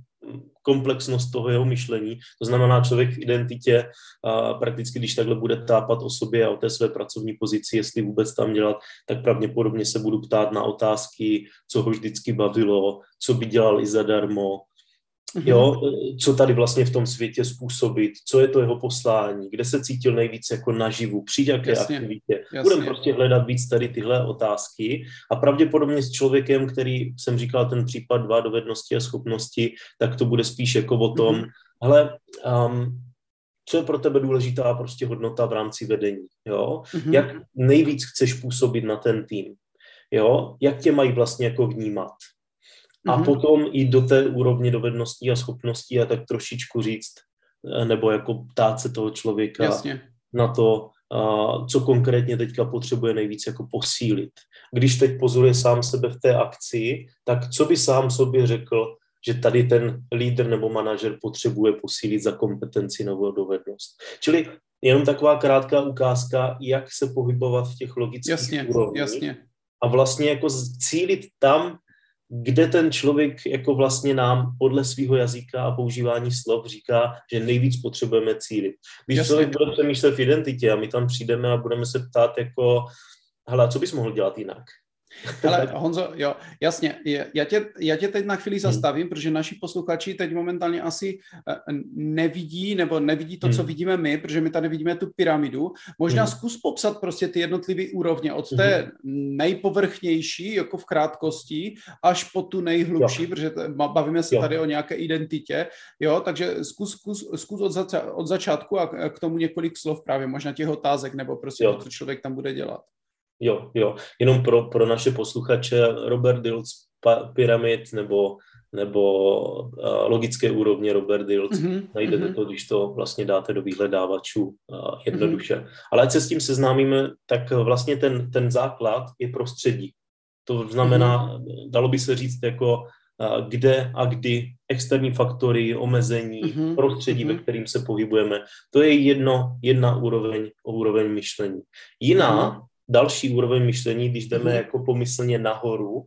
komplexnost 0.63 1.33
toho 1.33 1.49
jeho 1.49 1.65
myšlení. 1.65 2.19
To 2.39 2.45
znamená, 2.45 2.81
člověk 2.81 3.11
v 3.11 3.19
identitě 3.19 3.91
a 4.25 4.55
prakticky, 4.55 4.99
když 4.99 5.15
takhle 5.15 5.35
bude 5.35 5.57
tápat 5.67 6.03
o 6.03 6.11
sobě 6.11 6.47
a 6.47 6.51
o 6.51 6.57
té 6.57 6.71
své 6.71 6.89
pracovní 6.89 7.33
pozici, 7.41 7.77
jestli 7.77 8.03
vůbec 8.03 8.35
tam 8.35 8.53
dělat, 8.53 8.77
tak 9.07 9.23
pravděpodobně 9.23 9.85
se 9.85 9.99
budu 9.99 10.21
ptát 10.21 10.53
na 10.53 10.63
otázky, 10.63 11.45
co 11.69 11.83
ho 11.83 11.91
vždycky 11.91 12.33
bavilo, 12.33 13.01
co 13.19 13.35
by 13.35 13.47
dělal 13.47 13.81
i 13.81 13.87
zadarmo. 13.87 14.71
Jo, 15.45 15.81
co 16.21 16.35
tady 16.35 16.53
vlastně 16.53 16.85
v 16.85 16.93
tom 16.93 17.07
světě 17.07 17.45
způsobit, 17.45 18.13
co 18.27 18.41
je 18.41 18.49
to 18.49 18.61
jeho 18.61 18.81
poslání, 18.81 19.51
kde 19.51 19.65
se 19.65 19.85
cítil 19.85 20.15
nejvíc 20.15 20.47
jako 20.51 20.73
naživu, 20.73 21.23
při 21.23 21.51
jaké 21.51 21.71
jasně, 21.71 21.97
aktivitě. 21.97 22.45
Budeme 22.63 22.85
prostě 22.85 23.13
hledat 23.13 23.47
víc 23.47 23.69
tady 23.69 23.89
tyhle 23.89 24.27
otázky 24.27 25.05
a 25.31 25.37
pravděpodobně 25.37 26.03
s 26.03 26.11
člověkem, 26.11 26.67
který 26.67 27.15
jsem 27.17 27.39
říkal 27.39 27.69
ten 27.69 27.85
případ 27.85 28.19
dva 28.19 28.41
dovednosti 28.41 28.97
a 28.97 29.01
schopnosti, 29.01 29.75
tak 29.99 30.17
to 30.17 30.25
bude 30.25 30.45
spíš 30.45 30.75
jako 30.75 30.99
o 30.99 31.15
tom, 31.15 31.35
mm-hmm. 31.35 31.49
hele, 31.83 32.19
um, 32.67 33.03
co 33.69 33.77
je 33.77 33.83
pro 33.83 33.99
tebe 33.99 34.21
důležitá 34.21 34.75
prostě 34.75 35.07
hodnota 35.07 35.47
v 35.47 35.53
rámci 35.53 35.87
vedení, 35.87 36.27
jo? 36.45 36.83
Mm-hmm. 36.87 37.13
Jak 37.13 37.37
nejvíc 37.55 38.05
chceš 38.05 38.35
působit 38.35 38.85
na 38.85 38.97
ten 38.97 39.27
tým, 39.27 39.55
jo? 40.11 40.57
Jak 40.61 40.81
tě 40.81 40.93
mají 40.93 41.13
vlastně 41.13 41.47
jako 41.47 41.67
vnímat, 41.67 42.13
a 43.09 43.19
mm-hmm. 43.19 43.25
potom 43.25 43.67
i 43.73 43.85
do 43.85 44.03
té 44.03 44.27
úrovně 44.27 44.71
dovedností 44.71 45.31
a 45.31 45.37
schopností 45.37 46.01
a 46.01 46.07
tak 46.07 46.21
trošičku 46.29 46.83
říct, 46.83 47.13
eh, 47.81 47.85
nebo 47.85 48.11
jako 48.11 48.35
ptát 48.35 48.81
se 48.81 48.89
toho 48.89 49.11
člověka 49.11 49.65
Jasně. 49.65 50.03
na 50.33 50.49
to, 50.49 50.91
co 51.69 51.81
konkrétně 51.81 52.37
teďka 52.37 52.65
potřebuje 52.65 53.15
nejvíc 53.15 53.47
jako 53.47 53.67
posílit. 53.71 54.33
Když 54.73 54.99
teď 54.99 55.21
pozoruje 55.21 55.55
sám 55.55 55.83
sebe 55.83 56.09
v 56.09 56.21
té 56.21 56.35
akci, 56.35 57.07
tak 57.25 57.51
co 57.51 57.65
by 57.65 57.77
sám 57.77 58.11
sobě 58.11 58.47
řekl, 58.47 58.97
že 59.27 59.35
tady 59.35 59.65
ten 59.65 60.03
lídr 60.15 60.49
nebo 60.49 60.69
manažer 60.69 61.19
potřebuje 61.23 61.73
posílit 61.73 62.23
za 62.23 62.33
kompetenci 62.33 63.05
nebo 63.05 63.31
dovednost. 63.31 63.97
Čili 64.21 64.47
jenom 64.83 65.05
taková 65.05 65.37
krátká 65.37 65.81
ukázka, 65.81 66.59
jak 66.61 66.93
se 66.93 67.07
pohybovat 67.15 67.69
v 67.69 67.77
těch 67.77 67.97
logických 67.97 68.31
jasně, 68.31 68.65
úrovních. 68.65 69.01
Jasně. 69.01 69.37
A 69.83 69.89
vlastně 69.89 70.29
jako 70.29 70.49
cílit 70.81 71.21
tam, 71.39 71.79
kde 72.35 72.69
ten 72.69 72.93
člověk 72.93 73.47
jako 73.47 73.75
vlastně 73.75 74.15
nám 74.15 74.57
podle 74.59 74.85
svého 74.85 75.17
jazyka 75.17 75.65
a 75.65 75.71
používání 75.71 76.33
slov 76.33 76.67
říká, 76.67 77.15
že 77.33 77.41
nejvíc 77.41 77.81
potřebujeme 77.81 78.35
cílit. 78.39 78.75
Když 79.07 79.19
Jasně. 79.19 79.29
člověk 79.29 79.49
bude 79.59 79.73
přemýšlet 79.73 80.15
v 80.15 80.21
identitě 80.21 80.73
a 80.73 80.77
my 80.77 80.89
tam 80.89 81.07
přijdeme 81.07 81.53
a 81.53 81.57
budeme 81.57 81.87
se 81.87 81.99
ptát 81.99 82.39
jako, 82.39 82.85
hele, 83.49 83.69
co 83.69 83.79
bys 83.79 83.93
mohl 83.93 84.13
dělat 84.13 84.39
jinak? 84.39 84.63
Ale 85.49 85.69
Honzo, 85.75 86.13
jo, 86.15 86.35
jasně, 86.61 86.99
já 87.35 87.45
tě, 87.45 87.67
já 87.79 87.97
tě 87.97 88.09
teď 88.09 88.27
na 88.27 88.37
chvíli 88.37 88.57
hmm. 88.57 88.73
zastavím, 88.73 89.03
hmm. 89.03 89.09
protože 89.09 89.31
naši 89.31 89.59
posluchači 89.61 90.15
teď 90.15 90.35
momentálně 90.35 90.83
asi 90.83 91.19
eh, 91.49 91.73
nevidí, 91.95 92.75
nebo 92.75 93.01
nevidí 93.01 93.39
to, 93.39 93.47
hmm. 93.47 93.57
co 93.57 93.63
vidíme 93.63 93.97
my, 93.97 94.19
protože 94.19 94.41
my 94.41 94.51
tady 94.51 94.69
vidíme 94.69 94.97
tu 94.97 95.11
pyramidu. 95.17 95.73
Možná 95.99 96.23
hmm. 96.23 96.33
zkus 96.33 96.57
popsat 96.57 97.01
prostě 97.01 97.29
ty 97.29 97.41
jednotlivé 97.41 97.83
úrovně, 97.95 98.33
od 98.33 98.57
té 98.57 98.93
hmm. 99.05 99.37
nejpovrchnější, 99.37 100.55
jako 100.55 100.77
v 100.77 100.85
krátkosti, 100.85 101.75
až 102.03 102.25
po 102.25 102.43
tu 102.43 102.61
nejhlubší, 102.61 103.23
jo. 103.23 103.29
protože 103.29 103.53
bavíme 103.69 104.23
se 104.23 104.35
jo. 104.35 104.41
tady 104.41 104.59
o 104.59 104.65
nějaké 104.65 104.95
identitě, 104.95 105.67
jo, 106.01 106.21
takže 106.25 106.65
zkus, 106.65 106.91
zkus, 106.93 107.31
zkus 107.37 107.61
od, 107.61 107.73
zač- 107.73 108.05
od 108.13 108.27
začátku 108.27 108.79
a 108.79 109.09
k 109.09 109.21
tomu 109.21 109.39
několik 109.39 109.79
slov 109.79 110.05
právě, 110.05 110.27
možná 110.27 110.53
těch 110.53 110.69
otázek, 110.69 111.15
nebo 111.15 111.37
prostě 111.37 111.65
jo. 111.65 111.75
to, 111.75 111.83
co 111.83 111.91
člověk 111.91 112.21
tam 112.21 112.35
bude 112.35 112.55
dělat. 112.55 112.81
Jo, 113.43 113.71
jo. 113.75 113.97
Jenom 114.21 114.43
pro, 114.43 114.63
pro 114.63 114.87
naše 114.87 115.11
posluchače 115.11 115.87
Robert 116.07 116.43
Dills 116.43 116.71
Pyramid 117.35 117.93
nebo, 117.93 118.37
nebo 118.73 119.41
uh, 119.55 119.71
logické 120.07 120.51
úrovně 120.51 120.93
Robert 120.93 121.27
Dills. 121.27 121.61
Mm-hmm. 121.61 121.89
Najdete 121.95 122.25
mm-hmm. 122.25 122.35
to, 122.35 122.45
když 122.45 122.67
to 122.67 122.89
vlastně 122.89 123.25
dáte 123.25 123.53
do 123.53 123.63
vyhledávačů 123.63 124.45
uh, 124.45 124.79
jednoduše. 125.07 125.57
Mm-hmm. 125.57 125.67
Ale 125.93 126.03
ať 126.03 126.11
se 126.11 126.21
s 126.21 126.29
tím 126.29 126.41
seznámíme, 126.41 127.11
tak 127.27 127.51
vlastně 127.51 127.97
ten, 127.97 128.31
ten 128.31 128.51
základ 128.51 129.05
je 129.19 129.29
prostředí. 129.29 129.93
To 130.45 130.69
znamená, 130.69 131.39
mm-hmm. 131.39 131.71
dalo 131.71 131.89
by 131.89 131.99
se 131.99 132.17
říct 132.17 132.39
jako 132.45 132.77
uh, 132.77 133.49
kde 133.49 133.93
a 133.95 134.05
kdy 134.05 134.47
externí 134.69 135.11
faktory, 135.11 135.77
omezení, 135.77 136.43
mm-hmm. 136.43 136.75
prostředí, 136.75 137.25
mm-hmm. 137.25 137.37
ve 137.37 137.43
kterým 137.43 137.67
se 137.67 137.79
pohybujeme. 137.87 138.41
To 138.71 138.83
je 138.83 138.95
jedno, 138.95 139.59
jedna 139.63 139.97
úroveň, 139.97 140.51
úroveň 140.65 141.11
myšlení. 141.11 141.61
Jiná 142.01 142.51
mm-hmm 142.51 142.72
další 142.89 143.35
úroveň 143.35 143.67
myšlení, 143.67 144.09
když 144.09 144.29
jdeme 144.29 144.51
mm. 144.51 144.57
jako 144.57 144.79
pomyslně 144.79 145.39
nahoru, 145.39 146.05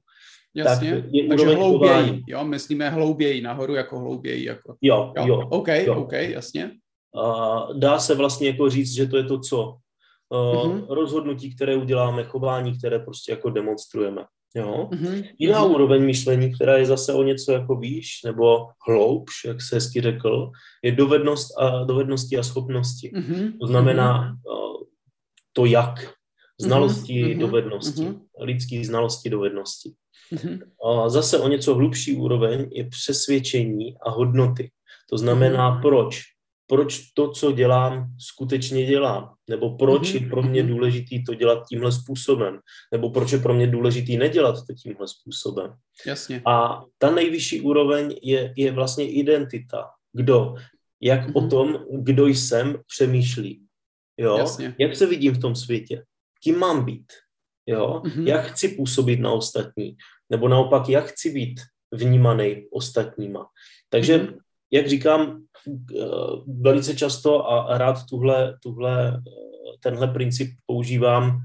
Jasně. 0.55 0.96
tak 0.96 1.03
je 1.12 1.27
Takže 1.27 1.46
úroveň 1.46 1.58
hlouběji, 1.58 1.94
chování. 1.94 2.24
jo, 2.27 2.46
myslíme 2.46 2.89
hlouběji, 2.89 3.41
nahoru 3.41 3.75
jako 3.75 4.00
hlouběji. 4.00 4.46
Jako. 4.46 4.75
Jo, 4.82 5.13
jo. 5.17 5.27
jo. 5.27 5.48
OK, 5.50 5.67
jo. 5.67 5.96
OK, 5.96 6.12
jasně. 6.13 6.72
Uh, 7.15 7.79
dá 7.79 8.00
se 8.00 8.15
vlastně 8.15 8.48
jako 8.48 8.70
říct, 8.70 8.94
že 8.94 9.08
to 9.08 9.17
je 9.17 9.24
to, 9.24 9.39
co 9.39 9.77
uh, 10.29 10.38
mm-hmm. 10.39 10.86
rozhodnutí, 10.89 11.55
které 11.55 11.75
uděláme, 11.75 12.24
chování, 12.24 12.77
které 12.77 13.00
prostě 13.00 13.32
jako 13.32 13.50
demonstrujeme. 13.50 14.25
Jo? 14.55 14.89
Mm-hmm. 14.91 15.29
Jiná 15.39 15.62
mm-hmm. 15.62 15.72
úroveň 15.72 16.05
myšlení, 16.05 16.53
která 16.53 16.77
je 16.77 16.86
zase 16.86 17.13
o 17.13 17.24
něco 17.24 17.51
jako 17.51 17.75
výš, 17.75 18.24
nebo 18.25 18.67
hloubš, 18.88 19.46
jak 19.46 19.62
se 19.62 19.75
hezky 19.75 20.01
řekl, 20.01 20.51
je 20.84 20.91
dovednost 20.91 21.60
a, 21.60 21.84
dovednosti 21.84 22.38
a 22.38 22.44
schopnosti. 22.44 23.12
Mm-hmm. 23.15 23.53
To 23.62 23.67
znamená 23.67 24.38
uh, 24.44 24.84
to 25.53 25.65
jak, 25.65 26.14
znalosti, 26.62 27.24
mm-hmm, 27.24 27.39
dovednosti, 27.39 28.01
mm-hmm. 28.01 28.19
lidský 28.39 28.85
znalosti, 28.85 29.29
dovednosti. 29.29 29.93
Mm-hmm. 30.33 30.59
A 30.85 31.09
zase 31.09 31.39
o 31.39 31.47
něco 31.47 31.75
hlubší 31.75 32.15
úroveň 32.15 32.69
je 32.71 32.89
přesvědčení 32.89 33.95
a 34.05 34.09
hodnoty. 34.09 34.71
To 35.09 35.17
znamená, 35.17 35.71
mm-hmm. 35.71 35.81
proč? 35.81 36.21
Proč 36.67 37.01
to, 37.13 37.31
co 37.31 37.51
dělám, 37.51 38.07
skutečně 38.19 38.85
dělám? 38.85 39.33
Nebo 39.50 39.77
proč 39.77 40.01
mm-hmm. 40.01 40.24
je 40.24 40.29
pro 40.29 40.41
mě 40.43 40.63
mhm. 40.63 40.71
důležitý 40.71 41.24
to 41.24 41.33
dělat 41.33 41.67
tímhle 41.69 41.91
způsobem? 41.91 42.59
Nebo 42.91 43.09
proč 43.09 43.31
je 43.31 43.39
pro 43.39 43.53
mě 43.53 43.67
důležitý 43.67 44.17
nedělat 44.17 44.55
to 44.67 44.74
tímhle 44.74 45.07
způsobem? 45.07 45.74
Jasně. 46.05 46.41
A 46.45 46.83
ta 46.97 47.12
nejvyšší 47.12 47.62
úroveň 47.62 48.15
je, 48.24 48.53
je 48.57 48.71
vlastně 48.71 49.12
identita. 49.12 49.89
Kdo? 50.13 50.55
Jak 51.01 51.27
mm-hmm. 51.27 51.31
o 51.35 51.41
mhm. 51.41 51.50
tom, 51.50 51.79
kdo 51.91 52.27
jsem, 52.27 52.79
přemýšlí. 52.88 53.62
Jo? 54.17 54.38
Jasně. 54.38 54.75
Jak 54.79 54.95
se 54.95 55.05
vidím 55.05 55.33
v 55.33 55.39
tom 55.39 55.55
světě? 55.55 56.03
Kým 56.46 56.60
mám 56.60 56.86
být, 56.86 57.06
jo, 57.66 58.02
mm-hmm. 58.06 58.28
jak 58.28 58.46
chci 58.46 58.68
působit 58.68 59.20
na 59.20 59.32
ostatní, 59.32 59.98
nebo 60.30 60.48
naopak, 60.48 60.90
jak 60.90 61.06
chci 61.06 61.34
být 61.34 61.62
vnímaný 61.92 62.70
ostatníma. 62.72 63.50
Takže 63.90 64.18
mm-hmm. 64.18 64.38
jak 64.72 64.90
říkám, 64.90 65.42
velice 66.62 66.96
často 66.96 67.50
a 67.50 67.78
rád 67.78 68.06
tuhle, 68.06 68.58
tuhle, 68.64 69.22
tenhle 69.80 70.08
princip 70.08 70.50
používám 70.66 71.42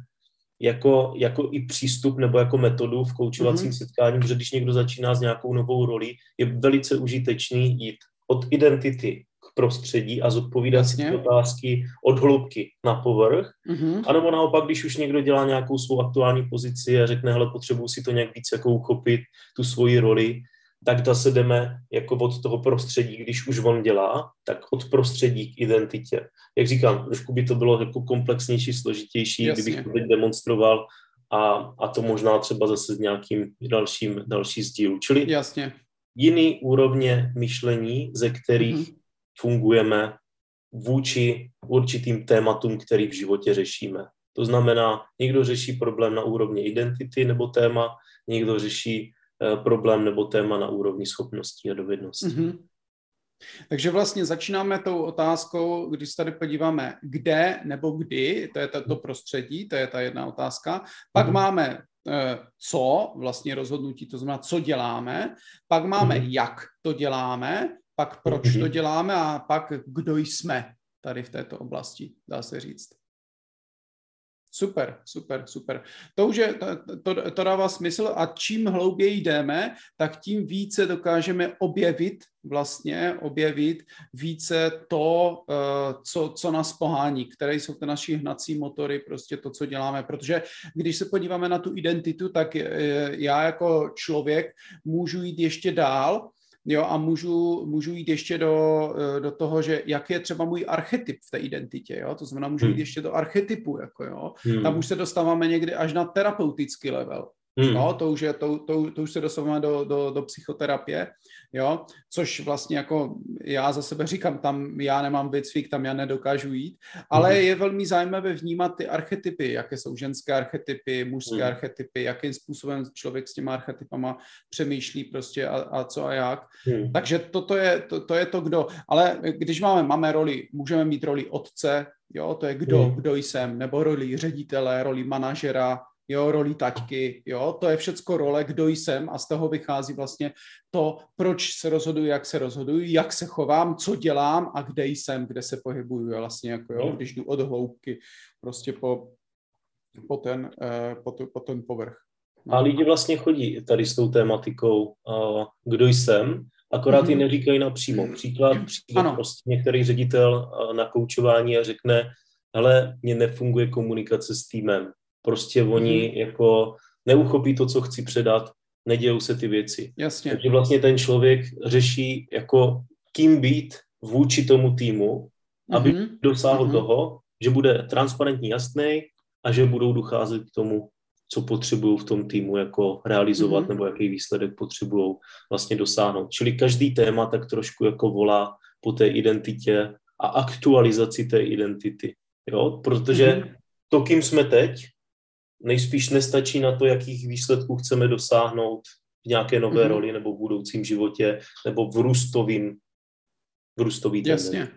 jako, 0.60 1.14
jako 1.16 1.48
i 1.52 1.64
přístup 1.64 2.18
nebo 2.18 2.38
jako 2.38 2.58
metodu 2.58 3.04
v 3.04 3.12
koučovacím 3.12 3.70
mm-hmm. 3.70 3.78
setkání, 3.78 4.20
protože 4.20 4.34
když 4.34 4.52
někdo 4.52 4.72
začíná 4.72 5.14
s 5.14 5.20
nějakou 5.20 5.54
novou 5.54 5.86
roli, 5.86 6.14
je 6.38 6.46
velice 6.46 6.96
užitečný 6.96 7.80
jít 7.80 7.98
od 8.28 8.46
identity 8.50 9.24
k 9.50 9.54
prostředí 9.54 10.22
a 10.22 10.30
zodpovídat 10.30 10.84
si 10.84 10.96
ty 10.96 11.16
otázky 11.16 11.84
od 12.04 12.18
hloubky 12.18 12.70
na 12.84 12.94
povrch. 12.94 13.50
Mm-hmm. 13.70 14.02
A 14.06 14.12
nebo 14.12 14.30
naopak, 14.30 14.64
když 14.64 14.84
už 14.84 14.96
někdo 14.96 15.20
dělá 15.20 15.46
nějakou 15.46 15.78
svou 15.78 16.00
aktuální 16.00 16.48
pozici 16.50 17.02
a 17.02 17.06
řekne, 17.06 17.32
hele, 17.32 17.50
potřebuji 17.52 17.88
si 17.88 18.02
to 18.02 18.10
nějak 18.10 18.34
víc 18.34 18.48
jako 18.52 18.70
uchopit, 18.70 19.20
tu 19.56 19.64
svoji 19.64 19.98
roli, 19.98 20.42
tak 20.84 21.06
zase 21.06 21.30
jdeme 21.30 21.76
jako 21.92 22.16
od 22.16 22.42
toho 22.42 22.58
prostředí, 22.58 23.16
když 23.16 23.46
už 23.46 23.58
on 23.58 23.82
dělá, 23.82 24.30
tak 24.44 24.58
od 24.72 24.90
prostředí 24.90 25.54
k 25.54 25.60
identitě. 25.60 26.20
Jak 26.58 26.66
říkám, 26.66 27.04
trošku 27.04 27.32
by 27.32 27.42
to 27.42 27.54
bylo 27.54 27.80
jako 27.80 28.02
komplexnější, 28.02 28.72
složitější, 28.72 29.44
Jasně. 29.44 29.62
kdybych 29.62 29.84
to 29.84 29.90
teď 29.90 30.02
demonstroval 30.10 30.86
a, 31.32 31.72
a 31.78 31.88
to 31.88 32.02
možná 32.02 32.38
třeba 32.38 32.66
zase 32.66 32.94
s 32.94 32.98
nějakým 32.98 33.52
dalším, 33.62 34.24
další 34.26 34.62
sdílu. 34.62 34.98
Čili 34.98 35.30
Jasně. 35.30 35.72
jiný 36.16 36.60
úrovně 36.62 37.32
myšlení, 37.36 38.10
ze 38.14 38.30
kterých 38.30 38.76
mm-hmm. 38.76 38.99
Fungujeme 39.40 40.14
vůči 40.72 41.50
určitým 41.66 42.26
tématům, 42.26 42.78
který 42.78 43.06
v 43.06 43.12
životě 43.12 43.54
řešíme. 43.54 44.04
To 44.36 44.44
znamená, 44.44 45.02
někdo 45.20 45.44
řeší 45.44 45.72
problém 45.72 46.14
na 46.14 46.22
úrovni 46.22 46.62
identity 46.62 47.24
nebo 47.24 47.46
téma, 47.46 47.88
někdo 48.28 48.58
řeší 48.58 49.12
Eh, 49.42 49.56
problém 49.56 50.04
nebo 50.04 50.24
téma 50.24 50.58
na 50.58 50.68
úrovni 50.68 51.06
schopností 51.06 51.70
a 51.70 51.74
dovedností. 51.74 52.26
Mm-hmm. 52.26 52.58
Takže 53.68 53.90
vlastně 53.90 54.24
začínáme 54.24 54.78
tou 54.78 55.02
otázkou, 55.02 55.90
když 55.90 56.10
se 56.10 56.16
tady 56.16 56.32
podíváme, 56.32 56.98
kde 57.02 57.60
nebo 57.64 57.90
kdy, 57.90 58.50
to 58.54 58.58
je 58.58 58.68
to 58.68 58.96
prostředí, 58.96 59.68
to 59.68 59.76
je 59.76 59.86
ta 59.86 60.00
jedna 60.00 60.26
otázka. 60.26 60.84
Pak 61.12 61.26
mm-hmm. 61.26 61.32
máme 61.32 61.78
eh, 62.08 62.38
co 62.58 63.12
vlastně 63.16 63.54
rozhodnutí, 63.54 64.06
to 64.06 64.18
znamená, 64.18 64.38
co 64.38 64.60
děláme, 64.60 65.34
pak 65.68 65.84
máme, 65.84 66.14
mm-hmm. 66.14 66.28
jak 66.30 66.60
to 66.82 66.92
děláme, 66.92 67.76
pak 68.00 68.22
proč 68.22 68.42
mm-hmm. 68.42 68.60
to 68.60 68.68
děláme 68.68 69.14
a 69.14 69.38
pak 69.38 69.72
kdo 69.86 70.16
jsme 70.16 70.74
tady 71.00 71.22
v 71.22 71.28
této 71.28 71.58
oblasti, 71.58 72.12
dá 72.28 72.42
se 72.42 72.60
říct. 72.60 72.88
Super, 74.52 74.98
super, 75.04 75.42
super. 75.46 75.82
To 76.14 76.26
už 76.26 76.36
je, 76.36 76.54
to, 76.54 76.66
to, 77.02 77.30
to 77.30 77.44
dává 77.44 77.68
smysl 77.68 78.12
a 78.16 78.26
čím 78.26 78.66
hlouběji 78.66 79.20
jdeme, 79.20 79.76
tak 79.96 80.20
tím 80.20 80.46
více 80.46 80.86
dokážeme 80.86 81.52
objevit 81.58 82.24
vlastně, 82.44 83.14
objevit 83.20 83.82
více 84.14 84.70
to, 84.88 85.38
eh, 85.50 85.94
co, 86.04 86.32
co 86.36 86.50
nás 86.50 86.72
pohání, 86.72 87.26
které 87.26 87.54
jsou 87.54 87.74
ty 87.74 87.86
naši 87.86 88.16
hnací 88.16 88.58
motory, 88.58 88.98
prostě 88.98 89.36
to, 89.36 89.50
co 89.50 89.66
děláme. 89.66 90.02
Protože 90.02 90.42
když 90.74 90.96
se 90.96 91.04
podíváme 91.04 91.48
na 91.48 91.58
tu 91.58 91.76
identitu, 91.76 92.28
tak 92.28 92.56
eh, 92.56 92.66
já 93.10 93.42
jako 93.42 93.92
člověk 93.94 94.46
můžu 94.84 95.22
jít 95.22 95.38
ještě 95.38 95.72
dál 95.72 96.30
Jo, 96.64 96.84
a 96.84 96.96
můžu, 96.96 97.66
můžu 97.66 97.92
jít 97.92 98.08
ještě 98.08 98.38
do, 98.38 98.94
eh, 99.16 99.20
do 99.20 99.30
toho, 99.30 99.62
že 99.62 99.82
jak 99.86 100.10
je 100.10 100.20
třeba 100.20 100.44
můj 100.44 100.64
archetyp 100.68 101.18
v 101.26 101.30
té 101.30 101.38
identitě, 101.38 101.98
jo? 102.00 102.14
to 102.14 102.26
znamená, 102.26 102.48
můžu 102.48 102.66
jít 102.66 102.72
hmm. 102.72 102.80
ještě 102.80 103.00
do 103.00 103.14
archetypu, 103.14 103.78
jako 103.80 104.04
jo. 104.04 104.32
Hmm. 104.42 104.62
Tam 104.62 104.78
už 104.78 104.86
se 104.86 104.96
dostáváme 104.96 105.48
někdy 105.48 105.74
až 105.74 105.92
na 105.92 106.04
terapeutický 106.04 106.90
level. 106.90 107.28
Hmm. 107.58 107.74
No, 107.74 107.94
to 107.94 108.10
už, 108.10 108.20
je, 108.20 108.32
to, 108.32 108.58
to, 108.58 108.90
to 108.90 109.02
už 109.02 109.12
se 109.12 109.20
dostáváme 109.20 109.60
do, 109.60 109.84
do, 109.84 110.10
do 110.10 110.22
psychoterapie, 110.22 111.08
jo, 111.52 111.86
což 112.10 112.40
vlastně 112.40 112.76
jako 112.76 113.14
já 113.44 113.72
za 113.72 113.82
sebe 113.82 114.06
říkám, 114.06 114.38
tam 114.38 114.80
já 114.80 115.02
nemám 115.02 115.30
výcvik, 115.30 115.70
tam 115.70 115.84
já 115.84 115.92
nedokážu 115.92 116.52
jít, 116.52 116.76
ale 117.10 117.34
hmm. 117.34 117.44
je 117.44 117.54
velmi 117.54 117.86
zajímavé 117.86 118.32
vnímat 118.32 118.68
ty 118.68 118.88
archetypy, 118.88 119.52
jaké 119.52 119.76
jsou 119.76 119.96
ženské 119.96 120.32
archetypy, 120.32 121.04
mužské 121.04 121.34
hmm. 121.34 121.46
archetypy, 121.46 122.02
jakým 122.02 122.34
způsobem 122.34 122.84
člověk 122.94 123.28
s 123.28 123.34
těma 123.34 123.54
archetypama 123.54 124.18
přemýšlí 124.50 125.04
prostě 125.04 125.48
a, 125.48 125.56
a 125.56 125.84
co 125.84 126.06
a 126.06 126.14
jak. 126.14 126.40
Hmm. 126.64 126.92
Takže 126.92 127.18
toto 127.18 127.56
je, 127.56 127.80
to, 127.80 128.00
to 128.00 128.14
je 128.14 128.26
to, 128.26 128.40
kdo. 128.40 128.66
Ale 128.88 129.18
když 129.22 129.60
máme, 129.60 129.82
máme 129.82 130.12
roli, 130.12 130.48
můžeme 130.52 130.84
mít 130.84 131.04
roli 131.04 131.26
otce, 131.26 131.86
jo, 132.14 132.34
to 132.40 132.46
je 132.46 132.54
kdo, 132.54 132.82
hmm. 132.84 132.94
kdo 132.94 133.16
jsem, 133.16 133.58
nebo 133.58 133.84
roli 133.84 134.16
ředitele, 134.16 134.82
roli 134.82 135.04
manažera, 135.04 135.80
jo, 136.10 136.32
roli 136.32 136.54
taťky, 136.54 137.22
jo, 137.26 137.56
to 137.60 137.68
je 137.68 137.76
všecko 137.76 138.16
role, 138.16 138.44
kdo 138.44 138.68
jsem 138.68 139.10
a 139.10 139.18
z 139.18 139.28
toho 139.28 139.48
vychází 139.48 139.92
vlastně 139.92 140.32
to, 140.70 140.98
proč 141.16 141.52
se 141.52 141.70
rozhoduji, 141.70 142.08
jak 142.08 142.26
se 142.26 142.38
rozhoduji, 142.38 142.92
jak 142.92 143.12
se 143.12 143.26
chovám, 143.26 143.76
co 143.76 143.96
dělám 143.96 144.52
a 144.54 144.62
kde 144.62 144.86
jsem, 144.86 145.26
kde 145.26 145.42
se 145.42 145.60
pohybuju, 145.64 146.16
vlastně 146.16 146.50
jako 146.50 146.72
jo, 146.72 146.92
když 146.96 147.14
jdu 147.14 147.24
od 147.24 147.40
hloubky 147.40 147.98
prostě 148.40 148.72
po, 148.72 149.08
po, 150.08 150.16
ten, 150.16 150.50
eh, 150.62 150.96
po, 151.04 151.12
to, 151.12 151.26
po 151.26 151.40
ten 151.40 151.62
povrch. 151.66 151.96
No. 152.46 152.54
A 152.54 152.60
lidi 152.60 152.84
vlastně 152.84 153.16
chodí 153.16 153.64
tady 153.64 153.86
s 153.86 153.96
tou 153.96 154.08
tématikou, 154.08 154.84
uh, 154.84 155.44
kdo 155.64 155.86
jsem, 155.86 156.48
akorát 156.72 157.04
mm-hmm. 157.04 157.10
ji 157.10 157.16
neříkají 157.16 157.58
napřímo. 157.58 158.12
Příklad, 158.12 158.56
příklad 158.66 159.14
prostě 159.14 159.50
některý 159.50 159.84
ředitel 159.84 160.50
uh, 160.52 160.76
na 160.76 160.88
koučování 160.88 161.58
a 161.58 161.62
řekne, 161.62 162.10
ale 162.54 162.98
mně 163.02 163.14
nefunguje 163.14 163.68
komunikace 163.68 164.34
s 164.34 164.48
týmem. 164.48 164.92
Prostě 165.22 165.62
oni 165.62 166.00
mm-hmm. 166.00 166.16
jako 166.18 166.76
neuchopí 167.06 167.54
to, 167.54 167.66
co 167.66 167.80
chci 167.80 168.02
předat, 168.02 168.50
nedějou 168.88 169.20
se 169.20 169.36
ty 169.36 169.48
věci. 169.48 169.92
Jasně. 169.96 170.30
Takže 170.30 170.50
vlastně 170.50 170.78
ten 170.78 170.98
člověk 170.98 171.40
řeší 171.66 172.28
jako 172.32 172.82
kým 173.12 173.40
být 173.40 173.74
vůči 174.02 174.44
tomu 174.44 174.74
týmu, 174.74 175.28
aby 175.70 175.92
mm-hmm. 175.92 176.08
dosáhl 176.22 176.66
mm-hmm. 176.66 176.72
toho, 176.72 177.18
že 177.44 177.50
bude 177.50 177.86
transparentní, 177.90 178.48
jasný 178.48 179.02
a 179.44 179.52
že 179.52 179.66
budou 179.66 179.92
docházet 179.92 180.42
k 180.42 180.54
tomu, 180.54 180.88
co 181.32 181.42
potřebují 181.42 181.98
v 181.98 182.04
tom 182.04 182.28
týmu 182.28 182.56
jako 182.56 183.02
realizovat 183.06 183.64
mm-hmm. 183.64 183.68
nebo 183.68 183.86
jaký 183.86 184.08
výsledek 184.08 184.50
potřebují 184.58 185.14
vlastně 185.50 185.76
dosáhnout. 185.76 186.30
Čili 186.30 186.52
každý 186.52 186.94
téma 186.94 187.26
tak 187.26 187.46
trošku 187.46 187.84
jako 187.84 188.10
volá 188.10 188.56
po 188.80 188.92
té 188.92 189.08
identitě 189.08 189.94
a 190.20 190.26
aktualizaci 190.26 191.24
té 191.24 191.42
identity. 191.42 192.14
Jo? 192.50 192.80
Protože 192.84 193.26
mm-hmm. 193.26 193.54
to, 193.88 194.02
kým 194.02 194.22
jsme 194.22 194.44
teď, 194.44 194.80
nejspíš 195.62 196.08
nestačí 196.08 196.60
na 196.60 196.78
to, 196.78 196.86
jakých 196.86 197.28
výsledků 197.28 197.76
chceme 197.76 198.08
dosáhnout 198.08 198.82
v 199.24 199.28
nějaké 199.28 199.60
nové 199.60 199.84
mm-hmm. 199.84 199.88
roli 199.88 200.12
nebo 200.12 200.34
v 200.34 200.38
budoucím 200.38 200.84
životě 200.84 201.40
nebo 201.66 201.90
v 201.90 201.96
růstovým, 201.96 202.76
v 203.76 203.82
růstový 203.82 204.22
Jasně, 204.26 204.68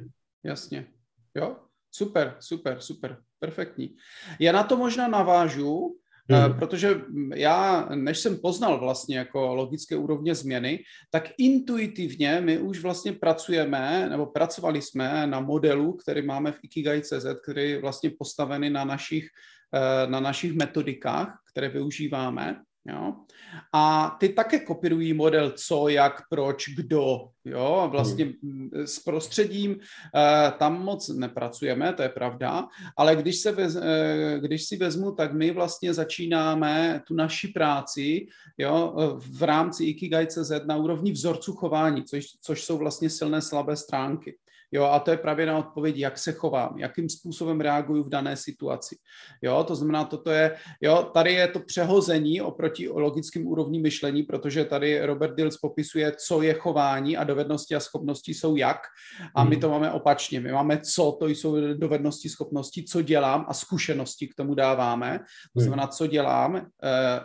jasně. 0.44 0.88
Jo, 1.36 1.56
super, 1.92 2.36
super, 2.40 2.78
super, 2.80 3.18
perfektní. 3.40 3.96
Já 4.40 4.52
na 4.52 4.64
to 4.64 4.78
možná 4.78 5.08
navážu, 5.08 5.98
Hmm. 6.30 6.54
Protože 6.60 7.02
já, 7.36 7.90
než 7.96 8.20
jsem 8.20 8.38
poznal 8.38 8.80
vlastně 8.80 9.18
jako 9.18 9.56
logické 9.56 9.96
úrovně 9.96 10.36
změny, 10.36 10.84
tak 11.12 11.30
intuitivně 11.38 12.42
my 12.42 12.58
už 12.58 12.80
vlastně 12.80 13.14
pracujeme, 13.14 14.10
nebo 14.10 14.26
pracovali 14.26 14.82
jsme 14.82 15.28
na 15.28 15.40
modelu, 15.40 15.94
který 15.94 16.22
máme 16.22 16.52
v 16.52 16.60
Ikigai.cz, 16.64 17.26
který 17.44 17.70
je 17.70 17.82
vlastně 17.82 18.12
postavený 18.20 18.70
na 18.70 18.86
našich 18.86 19.28
na 20.06 20.20
našich 20.20 20.56
metodikách, 20.56 21.40
které 21.52 21.70
využíváme. 21.70 22.62
Jo? 22.86 23.14
A 23.74 24.16
ty 24.20 24.30
také 24.30 24.60
kopírují 24.60 25.14
model 25.14 25.52
co, 25.52 25.88
jak, 25.88 26.22
proč, 26.30 26.70
kdo. 26.70 27.30
Jo? 27.46 27.88
Vlastně 27.92 28.26
hmm. 28.26 28.70
s 28.86 29.00
prostředím 29.00 29.78
eh, 30.16 30.52
tam 30.58 30.84
moc 30.84 31.10
nepracujeme, 31.10 31.94
to 31.94 32.02
je 32.02 32.10
pravda, 32.10 32.68
ale 32.98 33.16
když, 33.16 33.38
se 33.38 33.52
vez, 33.52 33.76
eh, 33.76 34.40
když 34.40 34.64
si 34.64 34.78
vezmu, 34.78 35.12
tak 35.12 35.34
my 35.34 35.52
vlastně 35.52 35.94
začínáme 35.94 37.02
tu 37.08 37.16
naši 37.16 37.48
práci 37.48 38.28
jo, 38.58 38.96
v 39.18 39.44
rámci 39.44 39.86
Ikigai.cz 39.86 40.52
na 40.66 40.76
úrovni 40.76 41.12
vzorců 41.12 41.54
chování, 41.54 42.04
což, 42.04 42.26
což 42.42 42.64
jsou 42.64 42.78
vlastně 42.78 43.10
silné, 43.10 43.42
slabé 43.42 43.76
stránky. 43.76 44.38
Jo, 44.74 44.84
a 44.84 45.00
to 45.00 45.12
je 45.12 45.18
právě 45.18 45.46
na 45.46 45.58
odpověď, 45.58 45.98
jak 45.98 46.18
se 46.18 46.32
chovám, 46.32 46.78
jakým 46.78 47.10
způsobem 47.10 47.62
reaguju 47.62 48.04
v 48.04 48.10
dané 48.10 48.38
situaci. 48.38 48.96
Jo, 49.42 49.64
to 49.64 49.76
znamená, 49.76 50.04
toto 50.04 50.32
je, 50.32 50.56
jo, 50.82 51.10
tady 51.14 51.34
je 51.34 51.48
to 51.48 51.60
přehození 51.60 52.42
oproti 52.42 52.90
logickým 52.90 53.48
úrovním 53.48 53.82
myšlení, 53.82 54.24
protože 54.24 54.66
tady 54.66 55.06
Robert 55.06 55.36
Dills 55.36 55.58
popisuje, 55.58 56.12
co 56.28 56.42
je 56.42 56.54
chování 56.54 57.18
a 57.18 57.24
dovednosti 57.24 57.76
a 57.76 57.80
schopnosti 57.80 58.34
jsou 58.34 58.56
jak. 58.56 58.78
A 59.36 59.44
my 59.44 59.56
hmm. 59.56 59.62
to 59.62 59.70
máme 59.70 59.92
opačně. 59.92 60.40
My 60.40 60.52
máme 60.52 60.82
co, 60.82 61.18
to 61.20 61.28
jsou 61.28 61.74
dovednosti, 61.74 62.30
schopnosti, 62.30 62.84
co 62.84 63.02
dělám 63.02 63.46
a 63.50 63.54
zkušenosti 63.54 64.28
k 64.28 64.36
tomu 64.36 64.56
dáváme. 64.56 65.20
To 65.20 65.60
hmm. 65.60 65.64
znamená, 65.64 65.88
co 65.88 66.08
dělám. 66.08 66.54
Uh, 66.54 66.62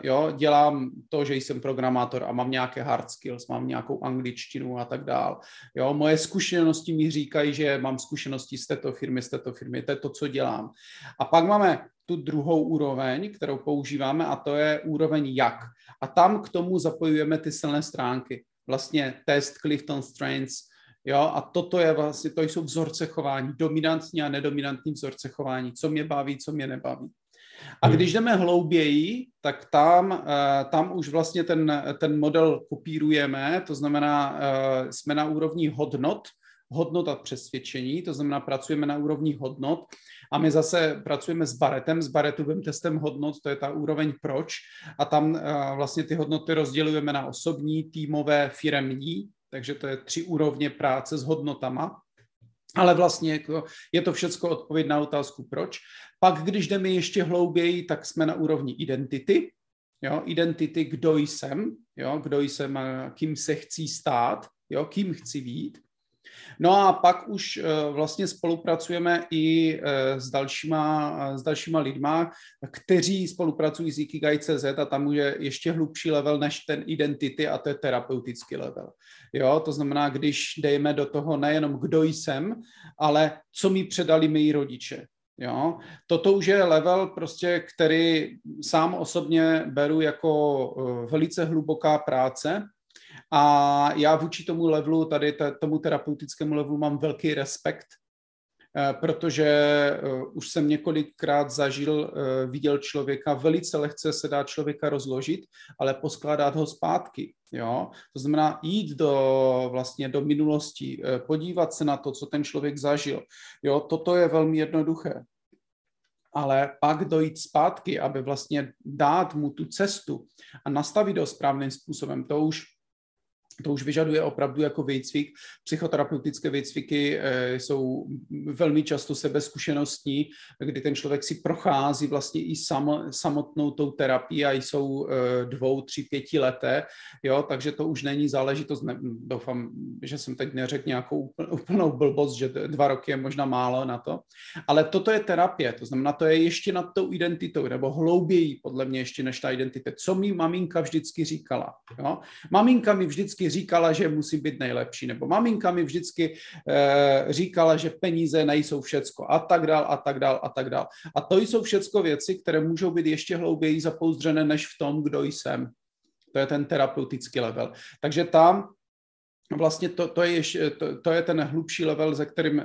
jo, 0.03 0.33
dělám 0.37 0.91
to, 1.09 1.25
že 1.25 1.35
jsem 1.35 1.61
programátor 1.61 2.25
a 2.25 2.33
mám 2.33 2.51
nějaké 2.51 2.83
hard 2.83 3.11
skills, 3.11 3.47
mám 3.49 3.67
nějakou 3.67 4.05
angličtinu 4.05 4.79
a 4.79 4.85
tak 4.85 5.05
dál. 5.05 5.41
Jo, 5.77 5.95
moje 5.95 6.19
zkušenosti 6.19 6.93
mi 6.93 7.11
říkají, 7.11 7.38
říkají, 7.39 7.55
že 7.55 7.79
mám 7.79 7.99
zkušenosti 7.99 8.59
z 8.59 8.67
této 8.67 8.93
firmy, 8.93 9.23
z 9.23 9.29
této 9.29 9.53
firmy, 9.53 9.83
to 9.83 9.93
je 9.93 9.97
to, 9.97 10.11
co 10.11 10.29
dělám. 10.29 10.71
A 11.21 11.25
pak 11.25 11.45
máme 11.45 11.87
tu 12.07 12.17
druhou 12.17 12.63
úroveň, 12.63 13.33
kterou 13.35 13.59
používáme, 13.59 14.27
a 14.27 14.37
to 14.37 14.57
je 14.57 14.81
úroveň 14.81 15.27
jak. 15.27 15.59
A 16.03 16.07
tam 16.07 16.43
k 16.43 16.49
tomu 16.49 16.79
zapojujeme 16.79 17.39
ty 17.39 17.53
silné 17.53 17.83
stránky. 17.83 18.45
Vlastně 18.67 19.15
test 19.27 19.59
Clifton 19.59 20.03
Strengths, 20.03 20.69
Jo, 21.05 21.31
a 21.35 21.41
toto 21.41 21.79
je 21.79 21.93
vlastně, 21.93 22.31
to 22.31 22.43
jsou 22.43 22.63
vzorce 22.63 23.07
chování, 23.07 23.53
dominantní 23.57 24.23
a 24.23 24.29
nedominantní 24.29 24.93
vzorce 24.93 25.29
chování, 25.29 25.73
co 25.73 25.91
mě 25.91 26.05
baví, 26.05 26.39
co 26.39 26.53
mě 26.53 26.67
nebaví. 26.67 27.09
A 27.83 27.87
hmm. 27.87 27.97
když 27.97 28.13
jdeme 28.13 28.37
hlouběji, 28.37 29.27
tak 29.41 29.65
tam, 29.73 30.13
eh, 30.13 30.65
tam 30.65 30.93
už 30.99 31.09
vlastně 31.09 31.45
ten, 31.45 31.83
ten 32.01 32.21
model 32.21 32.61
kopírujeme, 32.69 33.63
to 33.67 33.75
znamená, 33.75 34.39
eh, 34.41 34.93
jsme 34.93 35.15
na 35.15 35.25
úrovni 35.25 35.69
hodnot, 35.69 36.29
hodnot 36.71 37.09
a 37.09 37.17
přesvědčení, 37.17 38.03
to 38.03 38.15
znamená, 38.15 38.41
pracujeme 38.41 38.87
na 38.87 38.99
úrovni 38.99 39.35
hodnot 39.35 39.81
a 40.33 40.39
my 40.39 40.51
zase 40.51 41.01
pracujeme 41.05 41.47
s 41.47 41.53
Baretem, 41.53 42.03
s 42.03 42.09
Baretovým 42.09 42.63
testem 42.63 42.99
hodnot, 42.99 43.41
to 43.41 43.49
je 43.49 43.57
ta 43.57 43.71
úroveň 43.71 44.13
proč 44.23 44.55
a 44.99 45.05
tam 45.05 45.37
eh, 45.37 45.41
vlastně 45.77 46.03
ty 46.03 46.15
hodnoty 46.15 46.55
rozdělujeme 46.55 47.13
na 47.13 47.27
osobní, 47.27 47.85
týmové, 47.85 48.51
firemní, 48.55 49.29
takže 49.51 49.75
to 49.75 49.87
je 49.87 49.97
tři 49.97 50.23
úrovně 50.23 50.71
práce 50.71 51.19
s 51.19 51.25
hodnotama 51.25 51.97
ale 52.75 52.95
vlastně 52.95 53.33
jako 53.33 53.65
je 53.93 54.03
to 54.03 54.13
všechno 54.13 54.49
odpověď 54.49 54.87
na 54.87 55.01
otázku 55.01 55.49
proč. 55.51 55.79
Pak, 56.21 56.43
když 56.43 56.69
jdeme 56.69 56.89
ještě 56.89 57.23
hlouběji, 57.23 57.83
tak 57.85 58.07
jsme 58.07 58.27
na 58.27 58.35
úrovni 58.35 58.73
identity. 58.73 59.53
Jo, 60.03 60.23
identity, 60.25 60.85
kdo 60.85 61.19
jsem, 61.19 61.77
jo, 61.97 62.21
kdo 62.23 62.41
jsem 62.41 62.77
a 62.77 63.11
kým 63.11 63.37
se 63.37 63.55
chci 63.55 63.89
stát, 63.89 64.49
jo, 64.71 64.85
kým 64.85 65.15
chci 65.15 65.41
být. 65.41 65.79
No 66.61 66.77
a 66.77 66.93
pak 66.93 67.29
už 67.29 67.57
eh, 67.57 67.63
vlastně 67.91 68.27
spolupracujeme 68.29 69.25
i 69.31 69.79
eh, 69.83 70.21
s 70.21 70.31
dalšíma, 70.31 71.39
s 71.39 71.43
dalšíma 71.43 71.79
lidma, 71.79 72.31
kteří 72.71 73.29
spolupracují 73.29 73.93
s 73.93 73.99
Ikigai.cz 73.99 74.65
a 74.65 74.85
tam 74.85 75.13
je 75.13 75.37
ještě 75.39 75.73
hlubší 75.73 76.11
level 76.11 76.39
než 76.39 76.61
ten 76.61 76.85
identity 76.87 77.49
a 77.49 77.59
to 77.59 77.69
je 77.69 77.75
terapeutický 77.75 78.57
level. 78.57 78.91
Jo, 79.33 79.63
to 79.65 79.73
znamená, 79.73 80.09
když 80.09 80.55
dejme 80.63 80.95
do 80.95 81.07
toho 81.07 81.37
nejenom 81.37 81.79
kdo 81.81 82.03
jsem, 82.03 82.63
ale 82.99 83.41
co 83.53 83.71
mi 83.71 83.85
předali 83.85 84.29
mý 84.29 84.53
rodiče. 84.53 85.07
Jo? 85.39 85.79
Toto 86.07 86.33
už 86.33 86.47
je 86.47 86.65
level, 86.65 87.07
prostě, 87.07 87.65
který 87.75 88.37
sám 88.63 88.95
osobně 88.95 89.65
beru 89.67 90.01
jako 90.01 90.75
eh, 90.79 91.07
velice 91.11 91.45
hluboká 91.45 91.99
práce, 91.99 92.63
a 93.31 93.93
já 93.97 94.17
vůči 94.17 94.45
tomu 94.45 94.67
levelu, 94.67 95.05
tady 95.05 95.37
tomu 95.61 95.79
terapeutickému 95.79 96.55
levelu 96.55 96.79
mám 96.79 96.99
velký 96.99 97.35
respekt, 97.35 97.87
eh, 98.77 98.95
protože 99.01 99.45
eh, 99.45 100.01
už 100.33 100.49
jsem 100.49 100.69
několikrát 100.69 101.51
zažil, 101.51 102.13
eh, 102.17 102.47
viděl 102.47 102.79
člověka, 102.79 103.35
velice 103.35 103.77
lehce 103.77 104.13
se 104.13 104.29
dá 104.29 104.45
člověka 104.45 104.89
rozložit, 104.89 105.41
ale 105.79 105.95
poskládat 105.95 106.57
ho 106.57 106.67
zpátky. 106.67 107.35
Jo? 107.53 107.91
To 108.13 108.21
znamená 108.21 108.61
jít 108.63 108.97
do, 108.97 109.69
vlastně 109.73 110.09
do 110.09 110.21
minulosti, 110.21 111.03
podívat 111.27 111.73
se 111.73 111.85
na 111.85 111.97
to, 111.97 112.13
co 112.13 112.27
ten 112.27 112.45
člověk 112.45 112.79
zažil. 112.79 113.23
Jo? 113.63 113.81
Toto 113.81 114.17
je 114.17 114.29
velmi 114.29 114.59
jednoduché. 114.59 115.23
Ale 116.35 116.77
pak 116.81 117.09
dojít 117.09 117.39
zpátky, 117.39 118.01
aby 118.01 118.23
vlastně 118.23 118.73
dát 118.85 119.35
mu 119.35 119.51
tu 119.51 119.65
cestu 119.65 120.27
a 120.65 120.71
nastavit 120.71 121.19
ho 121.19 121.27
správným 121.27 121.71
způsobem, 121.71 122.25
to 122.25 122.41
už 122.41 122.78
to 123.65 123.73
už 123.73 123.83
vyžaduje 123.83 124.23
opravdu 124.23 124.63
jako 124.63 124.83
výcvik. 124.83 125.29
Psychoterapeutické 125.65 126.51
výcviky 126.51 127.19
e, 127.19 127.55
jsou 127.61 128.07
velmi 128.47 128.83
často 128.83 129.15
sebezkušenostní, 129.15 130.31
kdy 130.65 130.81
ten 130.81 130.95
člověk 130.95 131.25
si 131.25 131.35
prochází 131.35 132.07
vlastně 132.07 132.43
i 132.45 132.57
sam, 132.57 133.09
samotnou 133.11 133.71
tou 133.71 133.91
terapii 133.91 134.45
a 134.45 134.53
jsou 134.53 135.09
e, 135.09 135.47
dvou, 135.47 135.83
tři, 135.83 136.03
pěti 136.03 136.39
leté, 136.39 136.85
jo, 137.23 137.45
takže 137.49 137.73
to 137.73 137.89
už 137.89 138.03
není 138.03 138.29
záležitost, 138.29 138.83
ne, 138.83 138.99
doufám, 139.03 139.71
že 140.03 140.19
jsem 140.19 140.37
teď 140.37 140.55
neřekl 140.55 140.89
nějakou 140.89 141.33
úplnou 141.51 141.93
blbost, 141.93 142.35
že 142.35 142.49
dva 142.49 142.89
roky 142.89 143.11
je 143.11 143.17
možná 143.17 143.45
málo 143.45 143.85
na 143.85 143.99
to, 143.99 144.21
ale 144.67 144.85
toto 144.85 145.11
je 145.11 145.21
terapie, 145.21 145.73
to 145.73 145.87
znamená, 145.87 146.13
to 146.13 146.25
je 146.25 146.43
ještě 146.43 146.73
nad 146.73 146.87
tou 146.95 147.13
identitou, 147.13 147.69
nebo 147.69 147.91
hlouběji 147.91 148.61
podle 148.63 148.85
mě 148.85 148.99
ještě 148.99 149.23
než 149.23 149.41
ta 149.41 149.51
identita. 149.51 149.91
Co 149.97 150.15
mi 150.15 150.33
maminka 150.33 150.81
vždycky 150.81 151.25
říkala, 151.25 151.75
jo? 151.99 152.19
Maminka 152.51 152.95
mi 152.95 153.07
vždycky 153.07 153.48
říkala, 153.51 153.93
že 153.93 154.09
musí 154.09 154.37
být 154.37 154.61
nejlepší, 154.61 155.07
nebo 155.07 155.27
maminka 155.27 155.71
mi 155.71 155.85
vždycky 155.85 156.35
e, 156.69 157.27
říkala, 157.29 157.77
že 157.77 157.91
peníze 157.91 158.45
nejsou 158.45 158.81
všecko 158.81 159.27
a 159.31 159.39
tak 159.39 159.67
dál 159.67 159.87
a 159.89 159.97
tak 159.97 160.19
dál 160.21 160.41
a 160.43 160.49
tak 160.49 160.71
dál. 160.71 160.87
A 161.17 161.21
to 161.21 161.39
jsou 161.39 161.63
všecko 161.63 162.03
věci, 162.03 162.35
které 162.35 162.61
můžou 162.61 162.91
být 162.91 163.07
ještě 163.07 163.37
hlouběji 163.37 163.81
zapouzdřené 163.81 164.45
než 164.45 164.67
v 164.67 164.79
tom, 164.79 165.03
kdo 165.03 165.25
jsem. 165.25 165.71
To 166.33 166.39
je 166.39 166.47
ten 166.47 166.65
terapeutický 166.65 167.41
level. 167.41 167.73
Takže 168.01 168.25
tam 168.25 168.69
vlastně 169.57 169.89
to, 169.89 170.09
to, 170.09 170.23
je, 170.23 170.33
ještě, 170.33 170.71
to, 170.71 171.01
to 171.01 171.11
je 171.11 171.23
ten 171.23 171.41
hlubší 171.41 171.85
level, 171.85 172.15
ze 172.15 172.27
kterým 172.27 172.61
eh, 172.61 172.65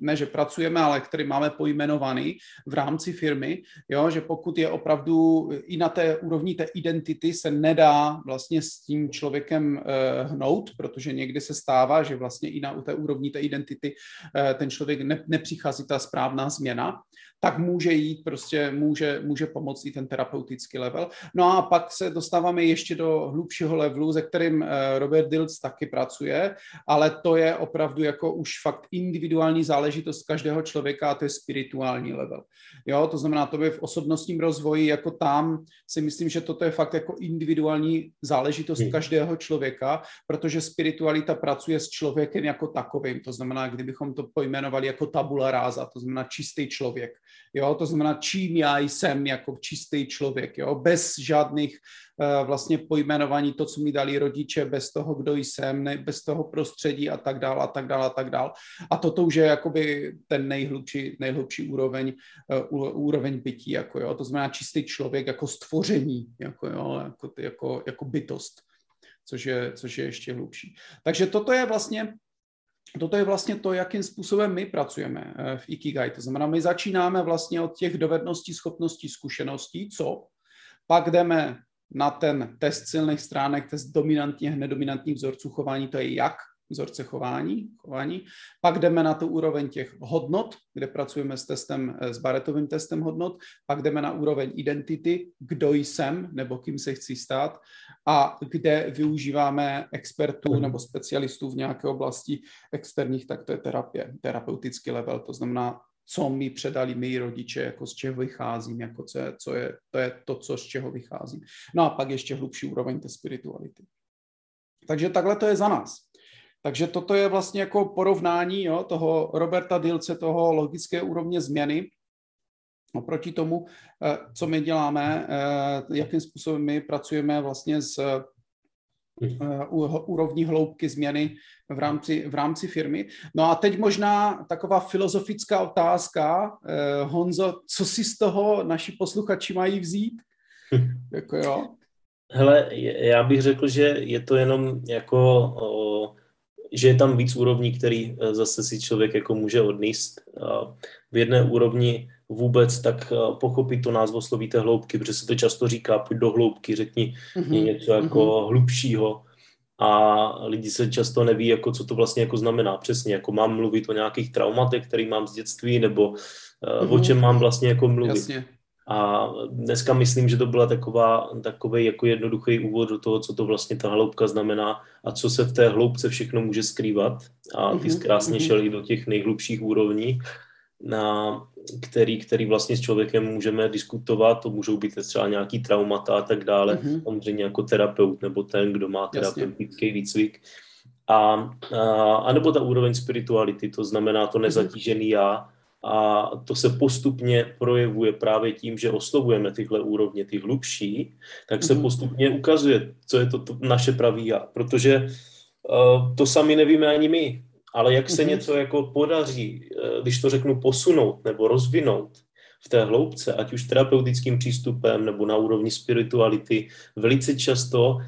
ne, 0.00 0.16
že 0.16 0.26
pracujeme, 0.26 0.80
ale 0.80 1.00
který 1.00 1.26
máme 1.26 1.50
pojmenovaný 1.50 2.36
v 2.66 2.74
rámci 2.74 3.12
firmy, 3.12 3.62
jo, 3.88 4.10
že 4.10 4.20
pokud 4.20 4.58
je 4.58 4.68
opravdu 4.68 5.48
i 5.66 5.76
na 5.76 5.88
té 5.88 6.16
úrovni 6.16 6.54
té 6.54 6.66
identity 6.74 7.34
se 7.34 7.50
nedá 7.50 8.20
vlastně 8.26 8.62
s 8.62 8.80
tím 8.80 9.10
člověkem 9.10 9.78
eh, 9.78 10.22
hnout, 10.22 10.70
protože 10.76 11.12
někdy 11.12 11.40
se 11.40 11.54
stává, 11.54 12.02
že 12.02 12.16
vlastně 12.16 12.50
i 12.50 12.60
na 12.60 12.82
té 12.82 12.94
úrovni 12.94 13.30
té 13.30 13.40
identity 13.40 13.94
eh, 14.36 14.54
ten 14.54 14.70
člověk 14.70 15.00
ne, 15.00 15.24
nepřichází 15.28 15.86
ta 15.86 15.98
správná 15.98 16.50
změna, 16.50 17.02
tak 17.44 17.58
může 17.58 17.92
jít, 17.92 18.24
prostě 18.24 18.70
může, 18.70 19.20
může 19.24 19.46
pomoct 19.46 19.86
i 19.86 19.90
ten 19.90 20.06
terapeutický 20.06 20.78
level. 20.78 21.08
No 21.34 21.58
a 21.58 21.62
pak 21.62 21.92
se 21.92 22.10
dostáváme 22.10 22.64
ještě 22.64 22.94
do 22.94 23.30
hlubšího 23.30 23.76
levelu, 23.76 24.12
ze 24.12 24.22
kterým 24.22 24.64
Robert 24.98 25.28
Dills 25.28 25.58
taky 25.58 25.86
pracuje, 25.86 26.11
pracuje, 26.12 26.56
ale 26.86 27.10
to 27.10 27.36
je 27.36 27.56
opravdu 27.56 28.02
jako 28.02 28.34
už 28.34 28.50
fakt 28.62 28.86
individuální 28.92 29.64
záležitost 29.64 30.22
každého 30.22 30.62
člověka 30.62 31.10
a 31.10 31.14
to 31.14 31.24
je 31.24 31.28
spirituální 31.28 32.12
level. 32.12 32.42
Jo, 32.86 33.08
to 33.10 33.18
znamená, 33.18 33.46
to 33.46 33.58
by 33.58 33.70
v 33.70 33.82
osobnostním 33.82 34.40
rozvoji, 34.40 34.86
jako 34.86 35.10
tam 35.10 35.64
si 35.88 36.00
myslím, 36.00 36.28
že 36.28 36.40
toto 36.40 36.64
je 36.64 36.70
fakt 36.70 36.94
jako 36.94 37.16
individuální 37.20 38.12
záležitost 38.22 38.80
hmm. 38.80 38.90
každého 38.90 39.36
člověka, 39.36 40.02
protože 40.26 40.60
spiritualita 40.60 41.34
pracuje 41.34 41.80
s 41.80 41.88
člověkem 41.88 42.44
jako 42.44 42.66
takovým. 42.66 43.20
To 43.20 43.32
znamená, 43.32 43.68
kdybychom 43.68 44.14
to 44.14 44.28
pojmenovali 44.34 44.86
jako 44.86 45.06
tabula 45.06 45.50
ráza, 45.50 45.86
to 45.86 46.00
znamená 46.00 46.24
čistý 46.24 46.68
člověk. 46.68 47.10
Jo, 47.54 47.74
to 47.74 47.86
znamená, 47.86 48.14
čím 48.14 48.56
já 48.56 48.78
jsem 48.78 49.26
jako 49.26 49.58
čistý 49.60 50.06
člověk, 50.06 50.58
jo, 50.58 50.74
bez 50.74 51.18
žádných 51.18 51.78
uh, 52.16 52.46
vlastně 52.46 52.78
pojmenování 52.78 53.52
to, 53.52 53.66
co 53.66 53.80
mi 53.80 53.92
dali 53.92 54.18
rodiče, 54.18 54.64
bez 54.64 54.92
toho, 54.92 55.14
kdo 55.14 55.36
jsem, 55.36 55.84
ne, 55.84 55.96
bez 55.96 56.24
toho 56.24 56.44
prostředí 56.44 57.10
a 57.10 57.16
tak 57.16 57.38
dál 57.38 57.62
a 57.62 57.66
tak 57.66 57.86
dál 57.86 58.02
a 58.02 58.10
tak 58.10 58.30
dál. 58.30 58.52
A 58.90 58.96
toto 58.96 59.24
už 59.24 59.34
je 59.34 59.44
jakoby 59.44 60.12
ten 60.26 60.48
nejhlubší, 60.48 61.16
nejhlubší 61.20 61.68
úroveň, 61.68 62.12
uh, 62.70 62.96
úroveň 63.04 63.40
bytí, 63.40 63.70
jako 63.70 64.00
jo, 64.00 64.14
to 64.14 64.24
znamená 64.24 64.48
čistý 64.48 64.84
člověk 64.84 65.26
jako 65.26 65.46
stvoření, 65.46 66.26
jako 66.40 66.66
jo, 66.66 67.00
jako, 67.04 67.32
jako, 67.38 67.82
jako 67.86 68.04
bytost, 68.04 68.62
což 69.24 69.46
je, 69.46 69.72
což 69.72 69.98
je 69.98 70.04
ještě 70.04 70.32
hlubší. 70.32 70.74
Takže 71.04 71.26
toto 71.26 71.52
je 71.52 71.66
vlastně 71.66 72.14
toto 73.00 73.16
je 73.16 73.24
vlastně 73.24 73.56
to, 73.56 73.72
jakým 73.72 74.02
způsobem 74.02 74.54
my 74.54 74.66
pracujeme 74.66 75.34
eh, 75.36 75.58
v 75.58 75.68
Ikigai. 75.68 76.10
To 76.10 76.20
znamená, 76.20 76.46
my 76.46 76.60
začínáme 76.60 77.22
vlastně 77.22 77.60
od 77.60 77.76
těch 77.76 77.98
dovedností, 77.98 78.54
schopností, 78.54 79.08
zkušeností, 79.08 79.88
co? 79.88 80.26
Pak 80.86 81.10
jdeme 81.10 81.58
na 81.94 82.10
ten 82.10 82.56
test 82.58 82.86
silných 82.86 83.20
stránek, 83.20 83.70
test 83.70 83.84
dominantních, 83.84 84.56
nedominantních 84.56 85.14
vzorců 85.14 85.50
chování, 85.50 85.88
to 85.88 85.98
je 85.98 86.14
jak, 86.14 86.36
vzorce 86.72 87.04
chování, 87.04 87.68
chování. 87.78 88.24
Pak 88.60 88.78
jdeme 88.78 89.02
na 89.02 89.14
tu 89.14 89.26
úroveň 89.26 89.68
těch 89.68 89.96
hodnot, 90.00 90.56
kde 90.74 90.86
pracujeme 90.86 91.36
s 91.36 91.46
testem, 91.46 91.98
eh, 92.00 92.14
s 92.14 92.18
Baretovým 92.18 92.66
testem 92.66 93.00
hodnot. 93.00 93.38
Pak 93.66 93.82
jdeme 93.82 94.02
na 94.02 94.12
úroveň 94.12 94.52
identity, 94.54 95.32
kdo 95.38 95.74
jsem 95.74 96.28
nebo 96.32 96.58
kým 96.58 96.78
se 96.78 96.94
chci 96.94 97.16
stát 97.16 97.58
a 98.06 98.38
kde 98.50 98.92
využíváme 98.96 99.86
expertů 99.92 100.60
nebo 100.60 100.78
specialistů 100.78 101.50
v 101.50 101.56
nějaké 101.56 101.88
oblasti 101.88 102.42
externích, 102.72 103.26
tak 103.26 103.44
to 103.44 103.52
je 103.52 103.58
terapie, 103.58 104.14
terapeutický 104.20 104.90
level, 104.90 105.20
to 105.20 105.32
znamená 105.32 105.80
co 106.06 106.30
mi 106.30 106.50
předali 106.50 106.94
mý 106.94 107.18
rodiče, 107.18 107.62
jako 107.62 107.86
z 107.86 107.94
čeho 107.94 108.16
vycházím, 108.16 108.80
jako 108.80 109.04
co 109.04 109.18
je, 109.18 109.34
co 109.38 109.54
je, 109.54 109.76
to 109.90 109.98
je 109.98 110.22
to, 110.24 110.36
co 110.36 110.56
z 110.56 110.62
čeho 110.62 110.90
vycházím. 110.90 111.40
No 111.74 111.82
a 111.82 111.90
pak 111.90 112.10
ještě 112.10 112.34
hlubší 112.34 112.66
úroveň 112.66 113.00
té 113.00 113.08
spirituality. 113.08 113.86
Takže 114.86 115.10
takhle 115.10 115.36
to 115.36 115.46
je 115.46 115.56
za 115.56 115.68
nás. 115.68 115.96
Takže 116.62 116.86
toto 116.86 117.14
je 117.14 117.28
vlastně 117.28 117.60
jako 117.60 117.84
porovnání 117.84 118.64
jo, 118.64 118.84
toho 118.84 119.30
Roberta 119.34 119.78
Dilce, 119.78 120.16
toho 120.16 120.52
logické 120.52 121.02
úrovně 121.02 121.40
změny 121.40 121.90
oproti 122.94 123.32
tomu, 123.32 123.66
eh, 124.02 124.18
co 124.34 124.46
my 124.46 124.60
děláme, 124.60 125.26
eh, 125.28 125.98
jakým 125.98 126.20
způsobem 126.20 126.64
my 126.64 126.80
pracujeme 126.80 127.40
vlastně 127.40 127.82
s 127.82 127.98
eh, 127.98 128.22
úrovní 130.06 130.44
hloubky 130.44 130.88
změny 130.88 131.36
v 131.68 131.78
rámci, 131.78 132.28
v 132.28 132.34
rámci 132.34 132.68
firmy. 132.68 133.08
No 133.34 133.44
a 133.44 133.54
teď 133.54 133.78
možná 133.78 134.44
taková 134.48 134.80
filozofická 134.80 135.60
otázka. 135.60 136.58
Honzo, 137.04 137.60
co 137.66 137.84
si 137.84 138.04
z 138.04 138.18
toho 138.18 138.64
naši 138.64 138.92
posluchači 138.98 139.54
mají 139.54 139.80
vzít? 139.80 140.14
Jako 141.12 141.36
jo. 141.36 141.68
Hele, 142.32 142.68
já 143.06 143.22
bych 143.22 143.42
řekl, 143.42 143.68
že 143.68 143.82
je 143.82 144.20
to 144.20 144.36
jenom 144.36 144.80
jako 144.88 145.18
o, 145.56 146.14
že 146.72 146.88
je 146.88 146.94
tam 146.94 147.16
víc 147.16 147.36
úrovní, 147.36 147.72
který 147.72 148.16
eh, 148.20 148.34
zase 148.34 148.64
si 148.64 148.80
člověk 148.80 149.14
jako 149.14 149.34
může 149.34 149.60
odníst. 149.60 150.20
V 151.12 151.16
jedné 151.16 151.42
úrovni 151.42 152.08
vůbec 152.28 152.80
tak 152.80 153.12
pochopit 153.40 153.82
to 153.82 153.92
názvosloví 153.92 154.48
té 154.48 154.60
hloubky, 154.60 154.98
protože 154.98 155.14
se 155.14 155.26
to 155.26 155.34
často 155.34 155.68
říká, 155.68 155.98
pojď 155.98 156.18
do 156.18 156.30
hloubky, 156.30 156.74
řekni 156.74 157.14
mm-hmm. 157.36 157.64
něco 157.64 157.92
jako 157.92 158.18
mm-hmm. 158.18 158.48
hlubšího 158.48 159.22
a 159.78 160.46
lidi 160.46 160.70
se 160.70 160.90
často 160.90 161.24
neví, 161.24 161.46
jako, 161.46 161.72
co 161.72 161.84
to 161.84 161.94
vlastně 161.94 162.22
jako 162.22 162.36
znamená 162.36 162.76
přesně, 162.76 163.14
jako 163.14 163.32
mám 163.32 163.56
mluvit 163.56 163.88
o 163.88 163.92
nějakých 163.92 164.32
traumatech, 164.32 164.86
který 164.86 165.08
mám 165.08 165.26
z 165.26 165.34
dětství, 165.34 165.78
nebo 165.78 166.12
mm-hmm. 166.12 166.92
o 166.94 166.98
čem 166.98 167.20
mám 167.20 167.38
vlastně 167.38 167.68
jako 167.68 167.88
mluvit. 167.88 168.16
Jasně. 168.16 168.44
A 168.88 169.28
dneska 169.50 169.94
myslím, 169.94 170.28
že 170.28 170.36
to 170.36 170.46
byla 170.46 170.66
taková, 170.66 171.30
takový 171.42 171.84
jako 171.84 172.06
jednoduchý 172.06 172.58
úvod 172.58 172.88
do 172.88 172.98
toho, 172.98 173.20
co 173.20 173.34
to 173.34 173.44
vlastně 173.44 173.76
ta 173.76 173.88
hloubka 173.88 174.26
znamená 174.26 174.80
a 175.04 175.12
co 175.12 175.30
se 175.30 175.44
v 175.44 175.52
té 175.52 175.68
hloubce 175.68 176.08
všechno 176.08 176.40
může 176.40 176.62
skrývat. 176.62 177.22
A 177.54 177.78
ty 177.78 177.88
mm-hmm. 177.88 178.02
krásně 178.02 178.38
mm-hmm. 178.38 178.46
šel 178.46 178.64
i 178.64 178.70
do 178.70 178.82
těch 178.82 179.06
nejhlubších 179.06 179.62
úrovní, 179.62 180.18
na 180.84 181.36
který, 181.82 182.18
který 182.18 182.46
vlastně 182.46 182.76
s 182.76 182.80
člověkem 182.80 183.24
můžeme 183.24 183.68
diskutovat, 183.68 184.34
to 184.34 184.50
můžou 184.50 184.76
být 184.76 184.94
třeba 184.94 185.28
nějaký 185.28 185.58
traumata 185.58 186.16
a 186.18 186.22
tak 186.22 186.44
dále, 186.44 186.74
mm-hmm. 186.74 187.02
samozřejmě 187.02 187.44
jako 187.44 187.62
terapeut 187.62 188.22
nebo 188.22 188.42
ten, 188.42 188.72
kdo 188.72 188.88
má 188.88 189.06
terapeutický 189.06 189.92
výcvik. 189.92 190.40
A, 191.08 191.50
a, 191.78 192.14
a 192.14 192.32
nebo 192.32 192.52
ta 192.52 192.60
úroveň 192.60 192.94
spirituality, 192.94 193.68
to 193.68 193.84
znamená 193.84 194.26
to 194.26 194.38
mhm. 194.38 194.42
nezatížený 194.42 195.08
já, 195.08 195.48
a 195.84 196.30
to 196.44 196.54
se 196.54 196.68
postupně 196.68 197.54
projevuje 197.58 198.12
právě 198.12 198.52
tím, 198.52 198.78
že 198.78 198.90
oslovujeme 198.90 199.52
tyhle 199.52 199.80
úrovně, 199.80 200.24
ty 200.24 200.38
hlubší, 200.38 201.14
tak 201.48 201.62
se 201.62 201.74
mhm. 201.74 201.82
postupně 201.82 202.30
ukazuje, 202.30 202.94
co 203.06 203.18
je 203.18 203.26
to, 203.26 203.38
to 203.38 203.58
naše 203.60 203.92
pravý 203.92 204.26
já. 204.26 204.38
Protože 204.38 205.06
uh, 205.68 206.14
to 206.14 206.26
sami 206.26 206.56
nevíme 206.56 206.86
ani 206.86 207.08
my, 207.08 207.44
ale 207.74 207.94
jak 207.94 208.10
se 208.10 208.22
mm-hmm. 208.22 208.28
něco 208.28 208.56
jako 208.56 208.82
podaří, 208.82 209.60
uh, 209.60 210.02
když 210.02 210.20
to 210.20 210.30
řeknu, 210.30 210.60
posunout 210.60 211.24
nebo 211.24 211.48
rozvinout 211.48 212.18
v 212.64 212.68
té 212.68 212.84
hloubce, 212.84 213.34
ať 213.34 213.52
už 213.52 213.62
terapeutickým 213.62 214.38
přístupem 214.38 215.04
nebo 215.04 215.26
na 215.26 215.36
úrovni 215.36 215.70
spirituality, 215.70 216.68
velice 216.96 217.34
často 217.34 217.98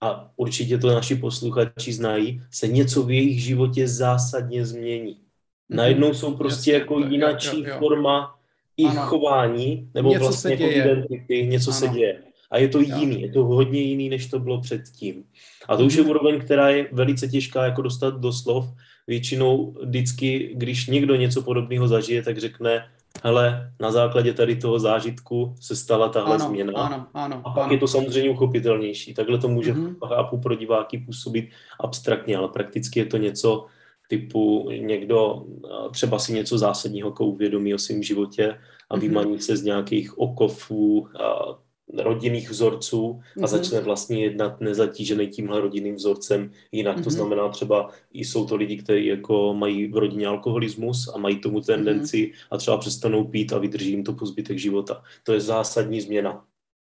a 0.00 0.30
určitě 0.36 0.78
to 0.78 0.88
naši 0.88 1.14
posluchači 1.14 1.92
znají, 1.92 2.42
se 2.50 2.68
něco 2.68 3.02
v 3.02 3.10
jejich 3.10 3.42
životě 3.42 3.88
zásadně 3.88 4.66
změní. 4.66 5.27
Mhm. 5.68 5.76
Najednou 5.76 6.14
jsou 6.14 6.34
prostě 6.34 6.72
Jasně, 6.72 6.72
jako 6.72 6.98
jinačí 6.98 7.64
forma 7.78 8.34
i 8.76 8.84
ano. 8.84 9.02
chování, 9.02 9.90
nebo 9.94 10.10
něco 10.10 10.24
vlastně 10.24 10.50
jako 10.50 10.64
identity, 10.64 11.46
něco 11.46 11.70
ano. 11.70 11.78
se 11.78 11.88
děje. 11.88 12.18
A 12.50 12.58
je 12.58 12.68
to 12.68 12.80
jiný, 12.80 13.22
je 13.22 13.32
to 13.32 13.44
hodně 13.44 13.80
jiný, 13.80 14.08
než 14.08 14.26
to 14.26 14.38
bylo 14.38 14.60
předtím. 14.60 15.24
A 15.68 15.76
to 15.76 15.84
už 15.84 15.94
je 15.94 16.02
mhm. 16.02 16.10
úroveň, 16.10 16.40
která 16.40 16.68
je 16.68 16.88
velice 16.92 17.28
těžká 17.28 17.64
jako 17.64 17.82
dostat 17.82 18.20
do 18.20 18.32
slov. 18.32 18.64
Většinou 19.06 19.76
vždycky, 19.82 20.50
když 20.54 20.86
někdo 20.86 21.16
něco 21.16 21.42
podobného 21.42 21.88
zažije, 21.88 22.22
tak 22.22 22.38
řekne, 22.38 22.84
hele, 23.24 23.72
na 23.80 23.92
základě 23.92 24.32
tady 24.32 24.56
toho 24.56 24.78
zážitku 24.78 25.54
se 25.60 25.76
stala 25.76 26.08
tahle 26.08 26.34
ano, 26.34 26.48
změna. 26.48 26.72
Ano, 26.72 27.06
ano, 27.14 27.40
a 27.44 27.50
pak 27.50 27.64
ano. 27.64 27.72
je 27.72 27.78
to 27.78 27.88
samozřejmě 27.88 28.30
uchopitelnější. 28.30 29.14
Takhle 29.14 29.38
to 29.38 29.48
může, 29.48 29.74
mm-hmm. 29.74 30.08
chápu, 30.08 30.38
pro 30.38 30.54
diváky 30.54 30.98
působit 30.98 31.48
abstraktně, 31.80 32.36
ale 32.36 32.48
prakticky 32.48 33.00
je 33.00 33.06
to 33.06 33.16
něco, 33.16 33.66
typu 34.08 34.70
někdo 34.70 35.46
třeba 35.92 36.18
si 36.18 36.32
něco 36.32 36.58
zásadního 36.58 37.08
jako 37.08 37.26
uvědomí 37.26 37.74
o 37.74 37.78
svém 37.78 38.02
životě 38.02 38.58
a 38.90 38.96
mhm. 38.96 39.00
vymaní 39.00 39.40
se 39.40 39.56
z 39.56 39.62
nějakých 39.62 40.18
okovů 40.18 41.08
a 41.22 41.58
rodinných 41.94 42.50
vzorců 42.50 43.20
a 43.36 43.40
mm-hmm. 43.40 43.46
začne 43.46 43.80
vlastně 43.80 44.24
jednat 44.24 44.60
nezatížený 44.60 45.28
tímhle 45.28 45.60
rodinným 45.60 45.94
vzorcem 45.94 46.50
jinak. 46.72 46.96
Mm-hmm. 46.96 47.02
To 47.02 47.10
mhm. 47.10 47.16
znamená 47.16 47.48
třeba, 47.48 47.90
jsou 48.12 48.46
to 48.46 48.56
lidi, 48.56 48.76
kteří 48.76 49.06
jako 49.06 49.54
mají 49.54 49.86
v 49.86 49.96
rodině 49.96 50.26
alkoholismus 50.26 51.08
a 51.14 51.18
mají 51.18 51.40
tomu 51.40 51.60
tendenci 51.60 52.16
mm-hmm. 52.16 52.46
a 52.50 52.56
třeba 52.56 52.78
přestanou 52.78 53.24
pít 53.24 53.52
a 53.52 53.58
vydrží 53.58 53.90
jim 53.90 54.04
to 54.04 54.12
po 54.12 54.26
zbytek 54.26 54.58
života. 54.58 55.02
To 55.22 55.32
je 55.32 55.40
zásadní 55.40 56.00
změna 56.00 56.44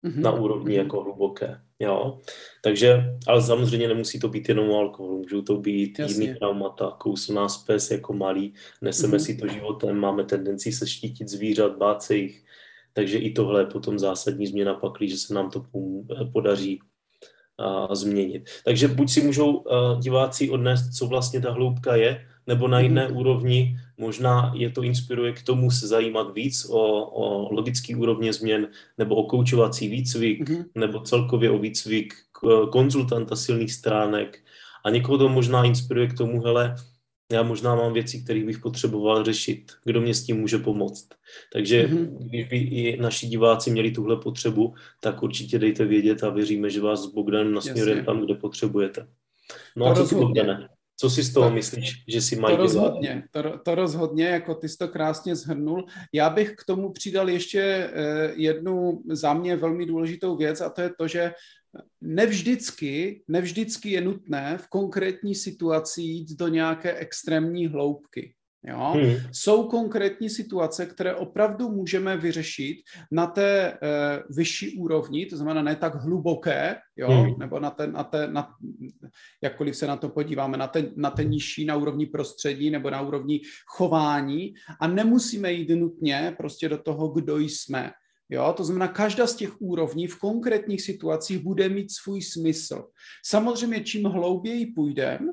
mm-hmm. 0.05 0.21
na 0.21 0.31
úrovni 0.31 0.75
mm-hmm. 0.75 0.83
jako 0.83 1.01
hluboké. 1.03 1.61
Jo? 1.79 2.19
Takže, 2.61 3.03
ale 3.27 3.41
samozřejmě 3.41 3.87
nemusí 3.87 4.19
to 4.19 4.29
být 4.29 4.49
jenom 4.49 4.71
alkohol, 4.71 5.17
můžou 5.17 5.41
to 5.41 5.57
být 5.57 5.99
Jasně. 5.99 6.25
jiný 6.25 6.35
traumata, 6.35 6.95
kousl 6.97 7.33
nás 7.33 7.57
pes 7.57 7.91
jako 7.91 8.13
malý, 8.13 8.53
neseme 8.81 9.17
mm-hmm. 9.17 9.25
si 9.25 9.35
to 9.35 9.47
životem, 9.47 9.97
máme 9.97 10.23
tendenci 10.23 10.71
se 10.71 10.87
štítit 10.87 11.29
zvířat, 11.29 11.77
bát 11.77 12.03
se 12.03 12.15
jich, 12.15 12.43
takže 12.93 13.17
i 13.17 13.31
tohle 13.31 13.61
je 13.61 13.65
potom 13.65 13.99
zásadní 13.99 14.47
změna 14.47 14.73
pak, 14.73 14.93
že 15.01 15.17
se 15.17 15.33
nám 15.33 15.49
to 15.49 15.65
podaří 16.33 16.79
a, 17.57 17.95
změnit. 17.95 18.49
Takže 18.65 18.87
buď 18.87 19.09
si 19.09 19.21
můžou 19.21 19.63
a, 19.67 19.99
diváci 19.99 20.49
odnést, 20.49 20.89
co 20.97 21.07
vlastně 21.07 21.41
ta 21.41 21.51
hloubka 21.51 21.95
je, 21.95 22.27
nebo 22.47 22.67
na 22.67 22.79
jiné 22.79 23.07
mm-hmm. 23.07 23.19
úrovni 23.19 23.77
možná 23.97 24.51
je 24.55 24.69
to 24.69 24.83
inspiruje 24.83 25.33
k 25.33 25.43
tomu 25.43 25.71
se 25.71 25.87
zajímat 25.87 26.33
víc 26.33 26.65
o, 26.69 27.05
o 27.05 27.53
logický 27.53 27.95
úrovně 27.95 28.33
změn, 28.33 28.67
nebo 28.97 29.15
o 29.15 29.23
koučovací 29.23 29.87
výcvik, 29.87 30.49
mm-hmm. 30.49 30.65
nebo 30.75 30.99
celkově 30.99 31.51
o 31.51 31.57
výcvik 31.57 32.13
konzultanta 32.71 33.35
silných 33.35 33.73
stránek. 33.73 34.39
A 34.85 34.89
někoho 34.89 35.17
to 35.17 35.29
možná 35.29 35.63
inspiruje 35.63 36.07
k 36.07 36.17
tomu, 36.17 36.41
hele, 36.41 36.75
já 37.31 37.43
možná 37.43 37.75
mám 37.75 37.93
věci, 37.93 38.21
které 38.21 38.43
bych 38.43 38.59
potřeboval 38.59 39.23
řešit. 39.23 39.71
Kdo 39.83 40.01
mě 40.01 40.13
s 40.13 40.23
tím 40.23 40.39
může 40.39 40.57
pomoct? 40.57 41.09
Takže 41.53 41.87
mm-hmm. 41.87 42.17
když 42.17 42.45
by 42.45 42.57
i 42.57 42.97
naši 43.01 43.27
diváci 43.27 43.71
měli 43.71 43.91
tuhle 43.91 44.17
potřebu, 44.17 44.73
tak 44.99 45.23
určitě 45.23 45.59
dejte 45.59 45.85
vědět 45.85 46.23
a 46.23 46.29
věříme, 46.29 46.69
že 46.69 46.81
vás 46.81 47.03
s 47.03 47.05
Bogdanem 47.13 47.53
nasměrujeme 47.53 48.03
tam, 48.03 48.25
kde 48.25 48.35
potřebujete. 48.35 49.07
No 49.75 49.85
to 49.85 49.91
a 49.91 49.95
co 49.95 50.07
si 50.07 50.15
Bogdane? 50.15 50.69
Co 50.97 51.09
si 51.09 51.23
z 51.23 51.33
toho 51.33 51.45
tak, 51.45 51.53
myslíš, 51.53 52.03
že 52.07 52.21
si 52.21 52.35
mají 52.35 52.55
to 52.55 52.61
rozhodně, 52.61 53.23
to, 53.31 53.57
to 53.57 53.75
rozhodně, 53.75 54.25
jako 54.25 54.55
ty 54.55 54.69
jsi 54.69 54.77
to 54.77 54.87
krásně 54.87 55.35
zhrnul. 55.35 55.85
Já 56.13 56.29
bych 56.29 56.55
k 56.55 56.63
tomu 56.63 56.91
přidal 56.91 57.29
ještě 57.29 57.61
eh, 57.61 58.33
jednu 58.35 59.03
za 59.09 59.33
mě 59.33 59.55
velmi 59.55 59.85
důležitou 59.85 60.37
věc 60.37 60.61
a 60.61 60.69
to 60.69 60.81
je 60.81 60.89
to, 60.97 61.07
že 61.07 61.33
nevždycky, 62.01 63.23
nevždycky 63.27 63.91
je 63.91 64.01
nutné 64.01 64.57
v 64.57 64.67
konkrétní 64.67 65.35
situaci 65.35 66.01
jít 66.01 66.37
do 66.37 66.47
nějaké 66.47 66.93
extrémní 66.93 67.67
hloubky. 67.67 68.34
Jo? 68.67 68.93
Hmm. 68.95 69.15
Jsou 69.31 69.63
konkrétní 69.63 70.29
situace, 70.29 70.85
které 70.85 71.15
opravdu 71.15 71.69
můžeme 71.69 72.17
vyřešit 72.17 72.77
na 73.11 73.27
té 73.27 73.71
e, 73.71 73.77
vyšší 74.29 74.77
úrovni, 74.77 75.25
to 75.25 75.37
znamená 75.37 75.61
ne 75.61 75.75
tak 75.75 75.95
hluboké, 75.95 76.75
jo? 76.97 77.11
Hmm. 77.11 77.39
nebo 77.39 77.59
na 77.59 77.69
ten, 77.69 77.91
na 77.91 78.03
ten, 78.03 78.33
na, 78.33 78.49
jakkoliv 79.43 79.75
se 79.75 79.87
na 79.87 79.97
to 79.97 80.09
podíváme, 80.09 80.57
na 80.57 80.67
ten, 80.67 80.91
na 80.95 81.09
ten 81.09 81.29
nižší, 81.29 81.65
na 81.65 81.75
úrovni 81.75 82.05
prostředí 82.05 82.69
nebo 82.69 82.89
na 82.89 83.01
úrovni 83.01 83.41
chování 83.67 84.53
a 84.79 84.87
nemusíme 84.87 85.51
jít 85.51 85.69
nutně 85.69 86.33
prostě 86.37 86.69
do 86.69 86.77
toho, 86.77 87.07
kdo 87.07 87.37
jsme. 87.37 87.91
Jo, 88.29 88.53
to 88.57 88.63
znamená, 88.63 88.87
každá 88.87 89.27
z 89.27 89.35
těch 89.35 89.61
úrovní 89.61 90.07
v 90.07 90.19
konkrétních 90.19 90.81
situacích 90.81 91.39
bude 91.39 91.69
mít 91.69 91.91
svůj 91.91 92.21
smysl. 92.21 92.85
Samozřejmě, 93.25 93.83
čím 93.83 94.05
hlouběji 94.05 94.65
půjdeme, 94.65 95.31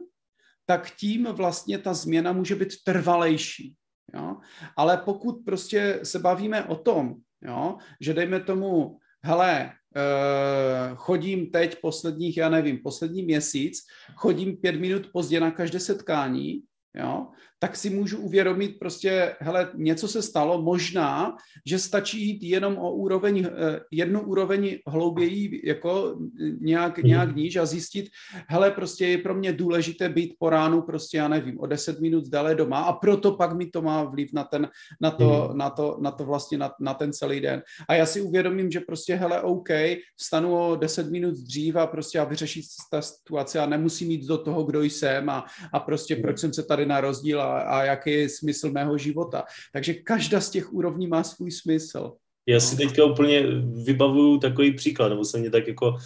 tak 0.67 0.91
tím 0.91 1.25
vlastně 1.25 1.79
ta 1.79 1.95
změna 1.95 2.33
může 2.33 2.55
být 2.55 2.73
trvalejší. 2.85 3.75
Jo? 4.15 4.37
Ale 4.77 4.97
pokud 4.97 5.45
prostě 5.45 6.01
se 6.03 6.19
bavíme 6.19 6.65
o 6.65 6.77
tom, 6.77 7.15
jo, 7.43 7.77
že 8.01 8.15
dejme 8.15 8.41
tomu, 8.41 8.99
hele, 9.25 9.73
Uh, 9.97 10.97
chodím 10.97 11.51
teď 11.51 11.81
posledních, 11.81 12.37
já 12.37 12.49
nevím, 12.49 12.79
poslední 12.79 13.23
měsíc, 13.23 13.79
chodím 14.15 14.57
pět 14.57 14.73
minut 14.73 15.11
pozdě 15.13 15.41
na 15.41 15.51
každé 15.51 15.81
setkání, 15.81 16.63
jo, 16.97 17.27
tak 17.63 17.77
si 17.77 17.91
můžu 17.91 18.19
uvědomit 18.19 18.79
prostě, 18.79 19.37
hele, 19.41 19.71
něco 19.75 20.09
se 20.09 20.23
stalo, 20.23 20.63
možná, 20.63 21.37
že 21.67 21.79
stačí 21.79 22.27
jít 22.27 22.43
jenom 22.43 22.79
o 22.79 22.93
úroveň, 22.93 23.47
eh, 23.47 23.81
jednu 23.91 24.21
úroveň 24.21 24.79
hlouběji, 24.87 25.63
jako 25.65 26.19
nějak, 26.61 26.99
mhm. 26.99 27.07
nějak 27.07 27.37
níž 27.37 27.57
a 27.57 27.67
zjistit, 27.67 28.11
hele, 28.49 28.71
prostě 28.71 29.07
je 29.07 29.19
pro 29.19 29.35
mě 29.35 29.53
důležité 29.53 30.09
být 30.09 30.35
po 30.39 30.51
ránu 30.51 30.83
prostě, 30.83 31.17
já 31.17 31.29
nevím, 31.29 31.61
o 31.61 31.67
10 31.67 32.01
minut 32.01 32.29
dále 32.29 32.55
doma 32.55 32.81
a 32.83 32.93
proto 32.93 33.33
pak 33.33 33.53
mi 33.53 33.67
to 33.67 33.83
má 33.83 34.05
vliv 34.05 34.33
na 34.33 34.45
ten, 34.45 34.69
na 35.01 35.11
to, 35.11 35.49
mm. 35.51 35.59
na 35.59 35.71
to, 35.71 35.99
na 36.01 36.11
to 36.11 36.25
vlastně, 36.25 36.59
na, 36.59 36.71
na 36.81 36.95
ten 36.95 37.13
celý 37.13 37.41
den. 37.41 37.63
A 37.89 37.95
já 37.95 38.07
si 38.07 38.21
uvědomím, 38.21 38.71
že 38.71 38.81
prostě, 38.81 39.15
hele, 39.15 39.43
OK, 39.43 39.69
vstanu 40.17 40.59
o 40.59 40.77
10 40.77 41.11
minut 41.11 41.35
dřív 41.35 41.77
a 41.77 41.87
prostě 41.87 42.19
a 42.19 42.25
vyřešit 42.25 42.65
ta 42.91 43.03
situace 43.03 43.59
a 43.59 43.67
nemusím 43.67 44.11
jít 44.11 44.27
do 44.27 44.39
toho, 44.39 44.63
kdo 44.63 44.83
jsem 44.83 45.31
a, 45.31 45.45
a 45.73 45.81
prostě 45.81 46.17
proč 46.17 46.39
jsem 46.39 46.53
se 46.53 46.63
tady 46.63 46.87
narodil 46.87 47.43
a 47.43 47.52
a 47.59 47.85
jaký 47.85 48.11
je 48.11 48.29
smysl 48.29 48.71
mého 48.71 48.99
života. 48.99 49.45
Takže 49.73 49.95
každá 49.95 50.41
z 50.41 50.51
těch 50.51 50.73
úrovní 50.73 51.07
má 51.07 51.23
svůj 51.23 51.51
smysl. 51.51 52.13
Já 52.47 52.61
si 52.61 52.77
teďka 52.77 53.05
úplně 53.05 53.43
vybavuju 53.85 54.39
takový 54.39 54.75
příklad, 54.75 55.09
nebo 55.09 55.25
se 55.25 55.39
mě 55.39 55.51
tak 55.51 55.69
jako 55.69 55.97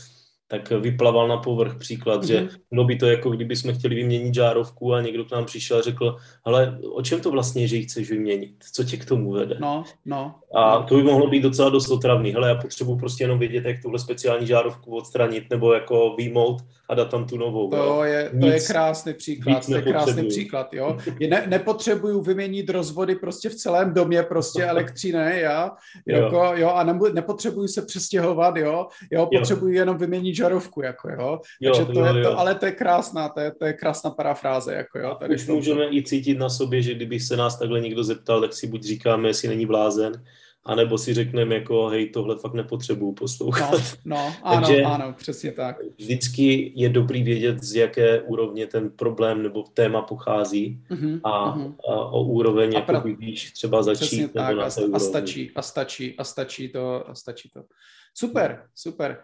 tak 0.49 0.71
vyplaval 0.71 1.29
na 1.29 1.37
povrch 1.37 1.79
příklad, 1.79 2.23
mm-hmm. 2.23 2.27
že 2.27 2.41
mhm. 2.41 2.49
bylo 2.71 2.85
by 2.85 2.97
to 2.97 3.07
jako 3.07 3.31
kdyby 3.31 3.57
jsme 3.57 3.73
chtěli 3.73 3.95
vyměnit 3.95 4.35
žárovku 4.35 4.95
a 4.95 5.01
někdo 5.01 5.25
k 5.25 5.31
nám 5.31 5.45
přišel 5.45 5.79
a 5.79 5.83
řekl, 5.83 6.17
ale 6.45 6.79
o 6.95 7.03
čem 7.03 7.21
to 7.21 7.31
vlastně 7.31 7.63
je, 7.63 7.69
že 7.69 7.77
ji 7.77 7.83
chceš 7.83 8.11
vyměnit? 8.11 8.57
Co 8.73 8.85
tě 8.85 8.97
k 8.97 9.05
tomu 9.05 9.33
vede? 9.33 9.57
No, 9.61 9.85
no. 10.05 10.35
A 10.55 10.83
to 10.83 10.95
by 10.95 11.03
mohlo 11.03 11.27
být 11.27 11.43
docela 11.43 11.71
dost 11.71 11.91
otravný. 11.91 12.33
Hele, 12.33 12.49
já 12.49 12.55
potřebuji 12.55 12.97
prostě 12.97 13.25
jenom 13.25 13.39
vědět, 13.39 13.65
jak 13.65 13.83
tuhle 13.83 13.99
speciální 13.99 14.47
žárovku 14.47 14.97
odstranit 14.97 15.45
nebo 15.51 15.73
jako 15.73 16.15
výmout 16.19 16.63
a 16.89 16.95
dát 16.95 17.11
tam 17.11 17.27
tu 17.27 17.37
novou. 17.37 17.71
To, 17.71 17.77
jo. 17.77 18.03
je, 18.03 18.31
to 18.41 18.47
je 18.47 18.61
krásný 18.61 19.15
příklad, 19.15 19.67
to 19.67 19.77
je 19.77 19.83
krásný 19.83 20.29
příklad, 20.29 20.75
jo. 20.75 20.97
Je 21.21 21.29
ne, 21.29 21.47
nepotřebuju 21.47 22.21
vyměnit 22.21 22.71
rozvody 22.71 23.15
prostě 23.15 23.49
v 23.49 23.55
celém 23.55 23.95
domě, 23.95 24.23
prostě 24.23 24.65
elektřiny, 24.67 25.41
já, 25.41 25.71
jako, 26.07 26.37
jo. 26.37 26.53
jo, 26.55 26.69
a 26.69 26.85
ne, 26.85 26.99
nepotřebuju 27.13 27.69
se 27.69 27.83
přestěhovat, 27.83 28.57
jo, 28.57 28.87
jo, 29.11 29.29
potřebuju 29.39 29.73
jo. 29.73 29.79
jenom 29.79 29.99
vyměnit 29.99 30.36
žarovku, 30.37 30.83
jako 30.83 31.09
jo. 31.09 31.41
jo 31.61 31.73
Takže 31.73 31.93
to 31.93 32.01
jo, 32.01 32.07
je 32.07 32.13
to, 32.13 32.19
jo. 32.19 32.35
ale 32.37 32.55
to 32.55 32.67
je 32.67 32.73
krásná, 32.73 33.29
to 33.29 33.41
je, 33.41 33.53
to 33.55 33.65
je 33.65 33.73
krásná 33.73 34.11
parafráze, 34.11 34.75
jako 34.75 34.99
jo. 34.99 35.17
Tady 35.21 35.35
Už 35.35 35.47
můžeme 35.47 35.87
i 35.91 36.03
cítit 36.03 36.39
na 36.39 36.49
sobě, 36.49 36.83
že 36.83 36.95
kdyby 36.95 37.21
se 37.21 37.37
nás 37.37 37.59
takhle 37.59 37.81
někdo 37.81 38.05
zeptal, 38.05 38.41
tak 38.41 38.53
si 38.53 38.67
buď 38.67 38.83
říkáme, 38.83 39.29
jestli 39.29 39.49
není 39.49 39.67
blázen, 39.67 40.13
anebo 40.67 40.99
si 40.99 41.15
řekneme 41.15 41.55
jako, 41.55 41.89
hej, 41.89 42.11
tohle 42.11 42.39
fakt 42.39 42.55
nepotřebuju 42.55 43.13
poslouchat. 43.13 43.81
No, 44.05 44.17
no 44.17 44.35
ano, 44.43 44.67
Takže 44.67 44.83
ano, 44.83 45.15
přesně 45.17 45.53
tak. 45.53 45.77
Vždycky 45.99 46.73
je 46.75 46.89
dobrý 46.89 47.23
vědět, 47.23 47.63
z 47.63 47.75
jaké 47.75 48.21
úrovně 48.21 48.67
ten 48.67 48.91
problém 48.91 49.43
nebo 49.43 49.63
téma 49.63 50.03
pochází 50.03 50.83
uh-huh, 50.91 51.21
a, 51.25 51.57
uh-huh. 51.57 51.75
a 51.89 52.11
o 52.11 52.23
úroveň, 52.25 52.71
a 52.71 52.79
jako 52.79 52.87
pra... 52.87 53.01
víš, 53.01 53.53
třeba 53.53 53.83
začít. 53.83 54.07
Přesně 54.07 54.29
tak, 54.29 54.59
a, 54.59 54.65
a 54.65 54.99
stačí, 54.99 55.51
a 55.55 55.63
stačí, 55.63 56.15
a 56.19 56.25
stačí 56.25 56.69
to, 56.69 57.11
a 57.11 57.15
stačí 57.15 57.51
to. 57.51 57.65
Super, 58.15 58.63
super. 58.75 59.19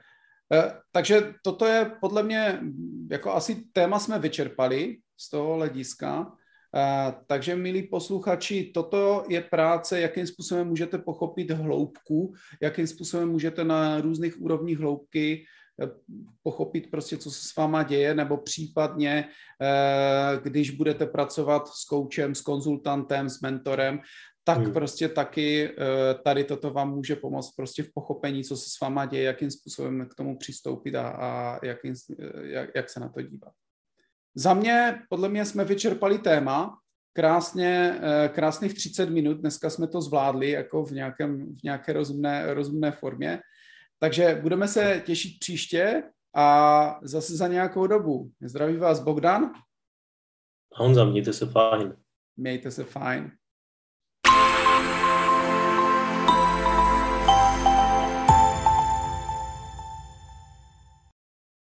Eh, 0.52 0.72
takže 0.92 1.34
toto 1.42 1.66
je 1.66 1.92
podle 2.00 2.22
mě, 2.22 2.60
jako 3.10 3.32
asi 3.32 3.64
téma 3.72 3.98
jsme 3.98 4.18
vyčerpali 4.18 4.96
z 5.16 5.30
toho 5.30 5.54
hlediska. 5.54 6.32
Eh, 6.76 7.14
takže, 7.26 7.56
milí 7.56 7.82
posluchači, 7.82 8.70
toto 8.74 9.24
je 9.28 9.40
práce, 9.40 10.00
jakým 10.00 10.26
způsobem 10.26 10.68
můžete 10.68 10.98
pochopit 10.98 11.50
hloubku, 11.50 12.34
jakým 12.62 12.86
způsobem 12.86 13.28
můžete 13.28 13.64
na 13.64 14.00
různých 14.00 14.40
úrovních 14.40 14.78
hloubky 14.78 15.44
eh, 15.82 15.90
pochopit 16.42 16.90
prostě, 16.90 17.16
co 17.16 17.30
se 17.30 17.48
s 17.48 17.56
váma 17.56 17.82
děje, 17.82 18.14
nebo 18.14 18.36
případně, 18.36 19.28
když 20.42 20.70
budete 20.70 21.06
pracovat 21.06 21.68
s 21.68 21.84
koučem, 21.84 22.34
s 22.34 22.40
konzultantem, 22.40 23.28
s 23.28 23.40
mentorem, 23.40 24.00
tak 24.44 24.58
hmm. 24.58 24.72
prostě 24.72 25.08
taky 25.08 25.70
eh, 25.70 26.14
tady 26.24 26.44
toto 26.44 26.70
vám 26.70 26.94
může 26.94 27.16
pomoct 27.16 27.52
prostě 27.56 27.82
v 27.82 27.92
pochopení, 27.94 28.44
co 28.44 28.56
se 28.56 28.70
s 28.70 28.80
váma 28.80 29.06
děje, 29.06 29.24
jakým 29.24 29.50
způsobem 29.50 30.08
k 30.08 30.14
tomu 30.14 30.38
přistoupit 30.38 30.94
a, 30.94 31.08
a 31.08 31.58
jakým, 31.66 31.94
eh, 32.18 32.46
jak, 32.46 32.70
jak 32.74 32.90
se 32.90 33.00
na 33.00 33.08
to 33.08 33.22
dívat. 33.22 33.52
Za 34.34 34.54
mě, 34.54 35.02
podle 35.08 35.28
mě 35.28 35.44
jsme 35.44 35.64
vyčerpali 35.64 36.18
téma, 36.18 36.78
krásně, 37.12 38.00
eh, 38.02 38.28
krásných 38.28 38.74
30 38.74 39.10
minut, 39.10 39.34
dneska 39.34 39.70
jsme 39.70 39.88
to 39.88 40.00
zvládli 40.00 40.50
jako 40.50 40.84
v, 40.84 40.90
nějakém, 40.90 41.56
v 41.56 41.62
nějaké 41.64 41.92
rozumné, 41.92 42.54
rozumné 42.54 42.90
formě, 42.90 43.40
takže 43.98 44.38
budeme 44.42 44.68
se 44.68 45.02
těšit 45.06 45.38
příště 45.40 46.02
a 46.34 46.98
zase 47.02 47.36
za 47.36 47.48
nějakou 47.48 47.86
dobu. 47.86 48.30
Zdraví 48.40 48.76
vás 48.76 49.00
Bogdan. 49.00 49.44
A 50.74 50.82
Honza, 50.82 51.04
mějte 51.04 51.32
se 51.32 51.46
fajn. 51.46 51.96
Mějte 52.36 52.70
se 52.70 52.84
fajn. 52.84 53.30